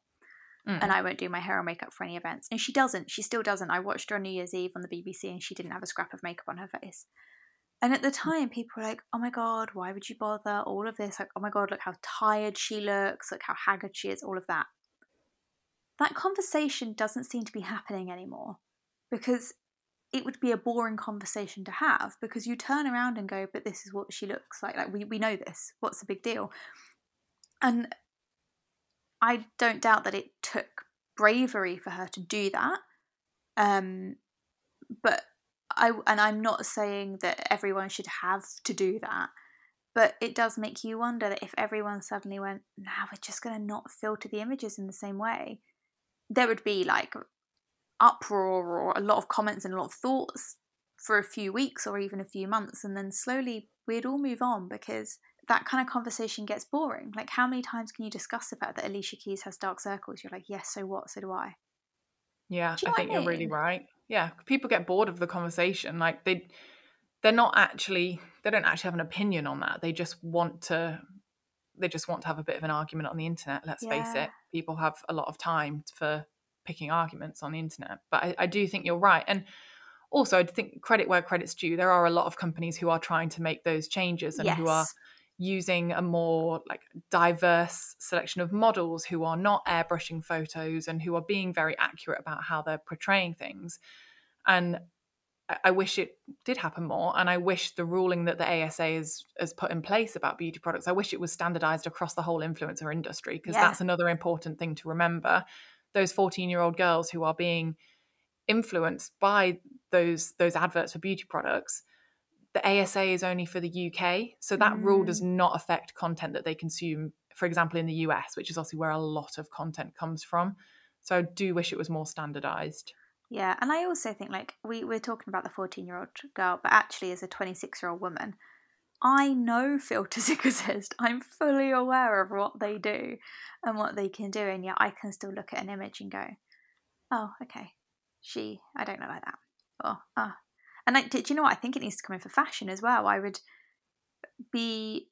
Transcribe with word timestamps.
Mm. 0.69 0.83
and 0.83 0.91
I 0.91 1.01
won't 1.01 1.19
do 1.19 1.29
my 1.29 1.39
hair 1.39 1.61
or 1.61 1.63
makeup 1.63 1.93
for 1.93 2.03
any 2.03 2.17
events? 2.17 2.49
And 2.51 2.61
she 2.61 2.73
doesn't. 2.73 3.09
She 3.09 3.23
still 3.23 3.43
doesn't. 3.43 3.71
I 3.71 3.79
watched 3.79 4.11
her 4.11 4.17
on 4.17 4.23
New 4.23 4.31
Year's 4.31 4.53
Eve 4.53 4.73
on 4.75 4.83
the 4.83 4.89
BBC 4.89 5.31
and 5.31 5.41
she 5.41 5.55
didn't 5.55 5.71
have 5.71 5.83
a 5.83 5.87
scrap 5.87 6.13
of 6.13 6.25
makeup 6.25 6.47
on 6.49 6.57
her 6.57 6.69
face. 6.83 7.07
And 7.83 7.93
at 7.93 8.03
the 8.03 8.11
time, 8.11 8.49
people 8.49 8.73
were 8.77 8.83
like, 8.83 9.01
oh 9.13 9.19
my 9.19 9.31
God, 9.31 9.71
why 9.75 9.93
would 9.93 10.09
you 10.09 10.17
bother? 10.19 10.63
All 10.67 10.89
of 10.89 10.97
this. 10.97 11.21
Like, 11.21 11.29
oh 11.37 11.41
my 11.41 11.51
God, 11.51 11.71
look 11.71 11.81
how 11.83 11.93
tired 12.03 12.59
she 12.59 12.81
looks, 12.81 13.31
look 13.31 13.43
how 13.45 13.55
haggard 13.67 13.93
she 13.95 14.09
is, 14.09 14.23
all 14.23 14.37
of 14.37 14.47
that. 14.49 14.67
That 15.99 16.15
conversation 16.15 16.93
doesn't 16.93 17.25
seem 17.25 17.45
to 17.45 17.53
be 17.53 17.61
happening 17.61 18.11
anymore 18.11 18.57
because 19.11 19.55
it 20.13 20.25
would 20.25 20.41
be 20.41 20.53
a 20.53 20.57
boring 20.57 20.97
conversation 20.97 21.65
to 21.65 21.71
have 21.71 22.17
because 22.21 22.47
you 22.47 22.57
turn 22.57 22.87
around 22.87 23.19
and 23.19 23.29
go, 23.29 23.47
but 23.53 23.65
this 23.65 23.87
is 23.87 23.93
what 23.93 24.13
she 24.13 24.27
looks 24.27 24.63
like. 24.63 24.77
Like, 24.77 24.93
we, 24.93 25.05
we 25.05 25.19
know 25.19 25.37
this. 25.37 25.73
What's 25.81 26.01
the 26.01 26.07
big 26.07 26.23
deal? 26.23 26.53
And 27.63 27.89
I 29.21 29.47
don't 29.59 29.83
doubt 29.83 30.05
that 30.05 30.15
it 30.15 30.31
took 30.43 30.67
bravery 31.17 31.77
for 31.77 31.91
her 31.91 32.07
to 32.09 32.21
do 32.21 32.51
that. 32.51 32.79
Um, 33.57 34.17
but 35.03 35.23
I 35.75 35.93
and 36.07 36.21
I'm 36.21 36.41
not 36.41 36.67
saying 36.67 37.19
that 37.23 37.47
everyone 37.51 37.89
should 37.89 38.07
have 38.23 38.45
to 38.65 38.73
do 38.73 38.99
that. 39.01 39.31
But 39.95 40.15
it 40.21 40.35
does 40.35 40.59
make 40.59 40.85
you 40.85 40.99
wonder 40.99 41.31
that 41.31 41.43
if 41.43 41.55
everyone 41.57 42.03
suddenly 42.03 42.39
went, 42.39 42.61
now 42.77 43.07
we're 43.11 43.19
just 43.21 43.41
going 43.41 43.57
to 43.57 43.63
not 43.63 43.91
filter 43.91 44.29
the 44.29 44.41
images 44.41 44.79
in 44.79 44.87
the 44.87 44.93
same 44.93 45.17
way, 45.17 45.61
there 46.31 46.49
would 46.49 46.65
be 46.65 46.85
like 46.85 47.15
uproar 48.01 48.79
or 48.81 48.93
a 48.97 49.01
lot 49.01 49.19
of 49.19 49.29
comments 49.29 49.65
and 49.65 49.73
a 49.75 49.77
lot 49.77 49.87
of 49.87 49.95
thoughts 49.95 50.57
for 50.97 51.19
a 51.19 51.25
few 51.25 51.53
weeks 51.53 51.87
or 51.87 51.99
even 51.99 52.21
a 52.21 52.25
few 52.25 52.49
months. 52.49 52.85
And 52.85 52.97
then 52.97 53.13
slowly 53.13 53.69
we'd 53.87 54.07
all 54.07 54.19
move 54.19 54.43
on 54.43 54.69
because 54.69 55.19
that 55.49 55.65
kind 55.65 55.87
of 55.87 55.93
conversation 55.93 56.45
gets 56.45 56.65
boring. 56.65 57.13
Like, 57.15 57.31
how 57.31 57.47
many 57.47 57.63
times 57.63 57.93
can 57.93 58.05
you 58.05 58.11
discuss 58.11 58.49
the 58.49 58.57
fact 58.57 58.77
that 58.77 58.87
Alicia 58.87 59.17
Keys 59.17 59.43
has 59.43 59.57
dark 59.57 59.81
circles? 59.81 60.23
You're 60.25 60.33
like, 60.33 60.49
yes, 60.49 60.71
so 60.75 60.85
what? 60.85 61.09
So 61.11 61.21
do 61.21 61.31
I. 61.31 61.55
yeah 62.49 62.77
Do 62.77 62.87
you 62.87 62.89
i 62.89 62.91
know 62.91 62.97
think 62.97 63.11
I 63.11 63.15
you're 63.15 63.25
really 63.25 63.47
right 63.47 63.87
yeah 64.09 64.31
people 64.47 64.69
get 64.69 64.87
bored 64.87 65.09
of 65.09 65.19
the 65.19 65.27
conversation 65.27 65.99
like 65.99 66.25
they 66.25 66.49
they're 67.23 67.33
not 67.33 67.55
actually 67.57 68.21
they 68.43 68.51
don't 68.51 68.65
actually 68.65 68.89
have 68.89 68.95
an 68.95 69.01
opinion 69.01 69.47
on 69.47 69.61
that 69.61 69.81
they 69.83 69.93
just 69.93 70.23
want 70.23 70.63
to 70.63 71.01
they 71.79 71.89
just 71.89 72.09
want 72.09 72.23
to 72.23 72.29
have 72.29 72.39
a 72.39 72.45
bit 72.45 72.57
of 72.57 72.63
an 72.63 72.71
argument 72.71 73.09
on 73.09 73.17
the 73.17 73.27
internet 73.27 73.67
let's 73.67 73.85
face 73.87 74.15
it 74.15 74.31
people 74.57 74.77
have 74.77 74.97
a 75.11 75.13
lot 75.13 75.29
of 75.29 75.37
time 75.37 75.85
for 75.95 76.25
picking 76.65 76.91
arguments 76.91 77.43
on 77.43 77.53
the 77.53 77.59
internet 77.59 77.99
but 78.11 78.23
I, 78.25 78.35
I 78.39 78.47
do 78.47 78.67
think 78.67 78.87
you're 78.87 78.97
right 79.13 79.25
and 79.29 79.45
also 80.11 80.39
i 80.39 80.45
think 80.45 80.81
credit 80.81 81.07
where 81.09 81.21
credit's 81.21 81.55
due 81.55 81.77
there 81.77 81.93
are 81.93 82.07
a 82.07 82.11
lot 82.11 82.25
of 82.25 82.39
companies 82.39 82.79
who 82.79 82.89
are 82.89 82.99
trying 82.99 83.29
to 83.31 83.43
make 83.43 83.65
those 83.65 83.87
changes 83.87 84.39
and 84.39 84.49
who 84.49 84.67
are 84.67 84.87
using 85.37 85.93
a 85.93 86.01
more 86.01 86.63
like 86.67 86.81
diverse 87.11 87.95
selection 87.99 88.41
of 88.41 88.51
models 88.51 89.05
who 89.05 89.25
are 89.25 89.37
not 89.37 89.61
airbrushing 89.67 90.25
photos 90.25 90.89
and 90.89 91.03
who 91.03 91.15
are 91.15 91.27
being 91.29 91.53
very 91.53 91.77
accurate 91.77 92.19
about 92.19 92.43
how 92.43 92.63
they're 92.63 92.87
portraying 92.89 93.35
things 93.35 93.79
and 94.47 94.81
I- 95.65 95.71
wish 95.71 95.99
it 95.99 96.19
did 96.45 96.57
happen 96.57 96.85
more, 96.85 97.13
and 97.17 97.31
I 97.31 97.37
wish 97.37 97.75
the 97.75 97.85
ruling 97.85 98.25
that 98.25 98.39
the 98.39 98.49
ASA 98.49 98.83
has 98.95 99.25
has 99.39 99.53
put 99.53 99.71
in 99.71 99.81
place 99.83 100.17
about 100.17 100.39
beauty 100.39 100.59
products. 100.59 100.89
I 100.89 100.93
wish 100.93 101.13
it 101.13 101.21
was 101.21 101.33
standardized 101.33 101.87
across 101.87 102.15
the 102.15 102.23
whole 102.23 102.41
influencer 102.41 102.93
industry 102.93 103.37
because 103.37 103.55
Yeah. 103.55 103.63
that's 103.63 103.81
another 103.81 104.09
important 104.09 104.59
thing 104.59 104.75
to 104.77 104.89
remember. 104.89 105.45
Those 105.95 106.13
fourteen 106.13 106.51
year 106.51 106.61
old 106.61 106.77
girls 106.77 107.11
who 107.11 107.23
are 107.23 107.35
being 107.35 107.77
influenced 108.49 109.19
by 109.21 109.61
those 109.91 110.33
those 110.33 110.57
adverts 110.57 110.93
for 110.93 110.99
beauty 110.99 111.25
products, 111.29 111.85
the 112.53 112.67
ASA 112.67 113.03
is 113.03 113.23
only 113.23 113.45
for 113.45 113.61
the 113.61 113.91
UK, 113.91 114.37
so 114.41 114.57
that 114.57 114.79
rule 114.79 115.05
does 115.05 115.21
mm. 115.21 115.37
not 115.37 115.55
affect 115.55 115.95
content 115.95 116.33
that 116.33 116.45
they 116.45 116.55
consume. 116.55 117.13
For 117.35 117.47
example, 117.47 117.79
in 117.79 117.87
the 117.87 118.07
US, 118.07 118.37
which 118.37 118.51
is 118.51 118.57
obviously 118.57 118.79
where 118.79 118.91
a 118.91 118.99
lot 118.99 119.39
of 119.39 119.51
content 119.51 119.95
comes 119.95 120.25
from. 120.25 120.57
So 121.03 121.19
I 121.19 121.23
do 121.23 121.55
wish 121.55 121.73
it 121.73 121.79
was 121.79 121.91
more 121.91 122.07
standardized. 122.07 122.93
Yeah, 123.29 123.57
and 123.61 123.73
I 123.73 123.85
also 123.85 124.13
think 124.13 124.31
like 124.31 124.55
we 124.65 124.85
we're 124.85 125.01
talking 125.01 125.29
about 125.29 125.43
the 125.45 125.51
fourteen 125.51 125.87
year 125.87 125.99
old 125.99 126.09
girl, 126.35 126.61
but 126.63 126.73
actually 126.73 127.13
as 127.13 127.23
a 127.23 127.27
twenty 127.27 127.55
six 127.55 127.83
year 127.83 127.91
old 127.91 128.01
woman, 128.01 128.35
I 129.03 129.33
know 129.33 129.79
filters 129.81 130.29
exist. 130.31 130.95
I'm 130.99 131.21
fully 131.21 131.71
aware 131.71 132.23
of 132.23 132.31
what 132.31 132.61
they 132.61 132.79
do 132.79 133.17
and 133.65 133.77
what 133.77 133.97
they 133.97 134.09
can 134.09 134.31
do, 134.31 134.41
and 134.41 134.65
yet 134.65 134.77
I 134.79 134.91
can 134.91 135.13
still 135.13 135.33
look 135.33 135.53
at 135.53 135.63
an 135.63 135.71
image 135.71 136.01
and 136.01 136.11
go, 136.11 136.25
"Oh, 137.11 137.31
okay, 137.43 137.73
she, 138.21 138.61
I 138.77 138.85
don't 138.85 139.01
know 139.01 139.09
like 139.09 139.25
that." 139.25 139.39
Ah, 140.17 140.37
and 140.87 140.97
I, 140.97 141.03
did 141.03 141.29
you 141.29 141.37
know 141.37 141.43
what? 141.43 141.53
I 141.53 141.57
think 141.57 141.77
it 141.77 141.83
needs 141.83 141.97
to 141.97 142.03
come 142.07 142.15
in 142.15 142.21
for 142.21 142.29
fashion 142.29 142.69
as 142.71 142.81
well. 142.81 143.07
I 143.07 143.19
would 143.19 143.41
be, 144.53 145.09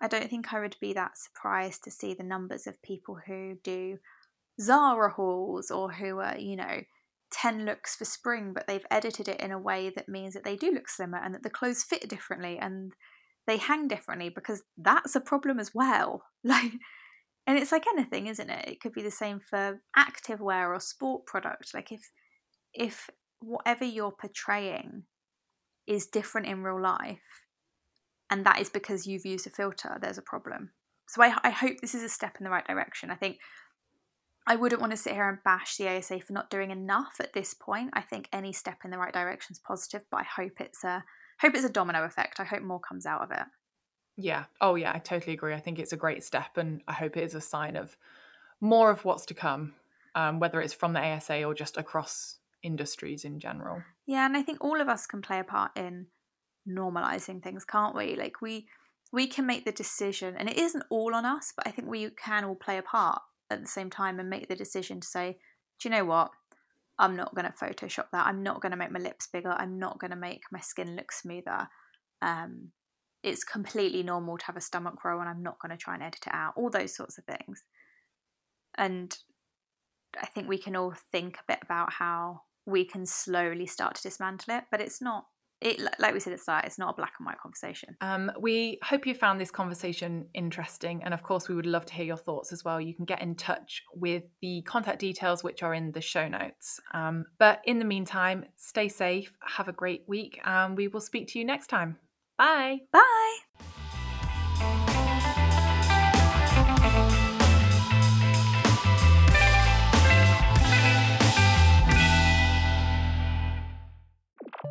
I 0.00 0.08
don't 0.08 0.28
think 0.28 0.52
I 0.52 0.60
would 0.60 0.76
be 0.80 0.92
that 0.94 1.16
surprised 1.16 1.84
to 1.84 1.90
see 1.90 2.14
the 2.14 2.22
numbers 2.22 2.66
of 2.66 2.82
people 2.82 3.18
who 3.26 3.56
do 3.62 3.98
Zara 4.60 5.10
hauls 5.10 5.70
or 5.70 5.92
who 5.92 6.18
are, 6.18 6.36
you 6.38 6.56
know, 6.56 6.82
10 7.32 7.64
looks 7.64 7.96
for 7.96 8.04
spring, 8.04 8.52
but 8.54 8.66
they've 8.66 8.86
edited 8.90 9.28
it 9.28 9.40
in 9.40 9.50
a 9.50 9.58
way 9.58 9.90
that 9.94 10.08
means 10.08 10.34
that 10.34 10.44
they 10.44 10.56
do 10.56 10.70
look 10.70 10.88
slimmer 10.88 11.18
and 11.18 11.34
that 11.34 11.42
the 11.42 11.50
clothes 11.50 11.82
fit 11.82 12.08
differently 12.08 12.58
and 12.58 12.92
they 13.46 13.56
hang 13.56 13.88
differently 13.88 14.28
because 14.28 14.62
that's 14.76 15.16
a 15.16 15.20
problem 15.20 15.58
as 15.58 15.72
well. 15.74 16.24
Like 16.44 16.72
and 17.44 17.58
it's 17.58 17.72
like 17.72 17.86
anything, 17.88 18.28
isn't 18.28 18.50
it? 18.50 18.68
It 18.68 18.80
could 18.80 18.92
be 18.92 19.02
the 19.02 19.10
same 19.10 19.40
for 19.40 19.80
active 19.96 20.40
wear 20.40 20.72
or 20.72 20.78
sport 20.78 21.26
product. 21.26 21.74
Like 21.74 21.90
if 21.90 22.10
if 22.72 23.10
whatever 23.40 23.84
you're 23.84 24.12
portraying 24.12 25.04
is 25.86 26.06
different 26.06 26.46
in 26.46 26.62
real 26.62 26.80
life 26.80 27.18
and 28.30 28.46
that 28.46 28.60
is 28.60 28.70
because 28.70 29.06
you've 29.06 29.26
used 29.26 29.46
a 29.46 29.50
filter, 29.50 29.98
there's 30.00 30.18
a 30.18 30.22
problem. 30.22 30.70
So 31.08 31.22
I, 31.22 31.34
I 31.42 31.50
hope 31.50 31.76
this 31.80 31.94
is 31.94 32.02
a 32.02 32.08
step 32.08 32.36
in 32.38 32.44
the 32.44 32.50
right 32.50 32.66
direction. 32.66 33.10
I 33.10 33.16
think 33.16 33.38
I 34.46 34.56
wouldn't 34.56 34.80
want 34.80 34.90
to 34.90 34.96
sit 34.96 35.12
here 35.12 35.28
and 35.28 35.42
bash 35.44 35.76
the 35.76 35.88
ASA 35.88 36.20
for 36.20 36.32
not 36.32 36.50
doing 36.50 36.70
enough 36.70 37.16
at 37.20 37.32
this 37.32 37.54
point. 37.54 37.90
I 37.92 38.00
think 38.00 38.28
any 38.32 38.52
step 38.52 38.78
in 38.84 38.90
the 38.90 38.98
right 38.98 39.12
direction 39.12 39.52
is 39.52 39.60
positive, 39.60 40.02
but 40.10 40.18
I 40.18 40.24
hope 40.24 40.60
it's 40.60 40.82
a 40.82 41.04
hope 41.40 41.54
it's 41.54 41.64
a 41.64 41.70
domino 41.70 42.04
effect. 42.04 42.40
I 42.40 42.44
hope 42.44 42.62
more 42.62 42.80
comes 42.80 43.06
out 43.06 43.22
of 43.22 43.30
it. 43.30 43.46
Yeah. 44.16 44.44
Oh, 44.60 44.74
yeah. 44.74 44.92
I 44.94 44.98
totally 44.98 45.32
agree. 45.32 45.54
I 45.54 45.60
think 45.60 45.78
it's 45.78 45.92
a 45.92 45.96
great 45.96 46.24
step, 46.24 46.56
and 46.56 46.82
I 46.88 46.92
hope 46.92 47.16
it 47.16 47.24
is 47.24 47.34
a 47.34 47.40
sign 47.40 47.76
of 47.76 47.96
more 48.60 48.90
of 48.90 49.04
what's 49.04 49.26
to 49.26 49.34
come, 49.34 49.74
um, 50.14 50.38
whether 50.38 50.60
it's 50.60 50.74
from 50.74 50.92
the 50.92 51.00
ASA 51.00 51.44
or 51.44 51.54
just 51.54 51.76
across 51.76 52.38
industries 52.62 53.24
in 53.24 53.40
general. 53.40 53.82
Yeah, 54.06 54.26
and 54.26 54.36
I 54.36 54.42
think 54.42 54.58
all 54.60 54.80
of 54.80 54.88
us 54.88 55.06
can 55.06 55.22
play 55.22 55.38
a 55.38 55.44
part 55.44 55.72
in 55.76 56.06
normalizing 56.68 57.42
things, 57.42 57.64
can't 57.64 57.96
we? 57.96 58.16
Like 58.16 58.40
we 58.40 58.66
we 59.12 59.26
can 59.26 59.46
make 59.46 59.64
the 59.64 59.72
decision, 59.72 60.34
and 60.36 60.48
it 60.48 60.56
isn't 60.56 60.84
all 60.90 61.14
on 61.14 61.24
us, 61.24 61.52
but 61.56 61.66
I 61.66 61.70
think 61.70 61.88
we 61.88 62.10
can 62.10 62.44
all 62.44 62.54
play 62.54 62.78
a 62.78 62.82
part 62.82 63.20
at 63.52 63.62
the 63.62 63.68
same 63.68 63.90
time 63.90 64.18
and 64.18 64.30
make 64.30 64.48
the 64.48 64.56
decision 64.56 65.00
to 65.00 65.06
say, 65.06 65.38
do 65.80 65.88
you 65.88 65.94
know 65.94 66.04
what? 66.04 66.30
I'm 66.98 67.16
not 67.16 67.34
going 67.34 67.46
to 67.46 67.52
Photoshop 67.52 68.06
that. 68.12 68.26
I'm 68.26 68.42
not 68.42 68.60
going 68.60 68.70
to 68.70 68.76
make 68.76 68.90
my 68.90 69.00
lips 69.00 69.28
bigger. 69.32 69.54
I'm 69.58 69.78
not 69.78 69.98
going 69.98 70.10
to 70.10 70.16
make 70.16 70.42
my 70.50 70.60
skin 70.60 70.94
look 70.96 71.10
smoother. 71.10 71.68
Um, 72.20 72.70
it's 73.22 73.44
completely 73.44 74.02
normal 74.02 74.38
to 74.38 74.46
have 74.46 74.56
a 74.56 74.60
stomach 74.60 75.04
roll, 75.04 75.20
and 75.20 75.28
I'm 75.28 75.42
not 75.42 75.58
going 75.60 75.70
to 75.70 75.76
try 75.76 75.94
and 75.94 76.02
edit 76.02 76.24
it 76.26 76.34
out. 76.34 76.54
All 76.56 76.70
those 76.70 76.94
sorts 76.94 77.18
of 77.18 77.24
things. 77.24 77.62
And 78.76 79.16
I 80.20 80.26
think 80.26 80.48
we 80.48 80.58
can 80.58 80.76
all 80.76 80.94
think 81.10 81.36
a 81.36 81.52
bit 81.52 81.60
about 81.62 81.92
how 81.92 82.42
we 82.66 82.84
can 82.84 83.06
slowly 83.06 83.66
start 83.66 83.96
to 83.96 84.02
dismantle 84.02 84.56
it, 84.56 84.64
but 84.70 84.80
it's 84.80 85.00
not 85.00 85.26
it 85.62 85.80
like 85.98 86.12
we 86.12 86.20
said 86.20 86.32
at 86.32 86.38
the 86.38 86.42
start 86.42 86.64
it's 86.64 86.78
not 86.78 86.90
a 86.90 86.96
black 86.96 87.14
and 87.18 87.26
white 87.26 87.38
conversation. 87.38 87.96
Um, 88.00 88.30
we 88.38 88.78
hope 88.82 89.06
you 89.06 89.14
found 89.14 89.40
this 89.40 89.50
conversation 89.50 90.26
interesting 90.34 91.02
and 91.04 91.14
of 91.14 91.22
course 91.22 91.48
we 91.48 91.54
would 91.54 91.66
love 91.66 91.86
to 91.86 91.94
hear 91.94 92.04
your 92.04 92.16
thoughts 92.16 92.52
as 92.52 92.64
well. 92.64 92.80
You 92.80 92.94
can 92.94 93.04
get 93.04 93.22
in 93.22 93.34
touch 93.34 93.82
with 93.94 94.24
the 94.40 94.62
contact 94.62 94.98
details 94.98 95.42
which 95.42 95.62
are 95.62 95.74
in 95.74 95.92
the 95.92 96.00
show 96.00 96.28
notes. 96.28 96.80
Um, 96.92 97.26
but 97.38 97.60
in 97.64 97.78
the 97.78 97.84
meantime 97.84 98.44
stay 98.56 98.88
safe 98.88 99.32
have 99.46 99.68
a 99.68 99.72
great 99.72 100.04
week 100.06 100.40
and 100.44 100.76
we 100.76 100.88
will 100.88 101.00
speak 101.00 101.28
to 101.28 101.38
you 101.38 101.44
next 101.44 101.68
time. 101.68 101.98
Bye. 102.36 102.80
Bye 102.92 103.81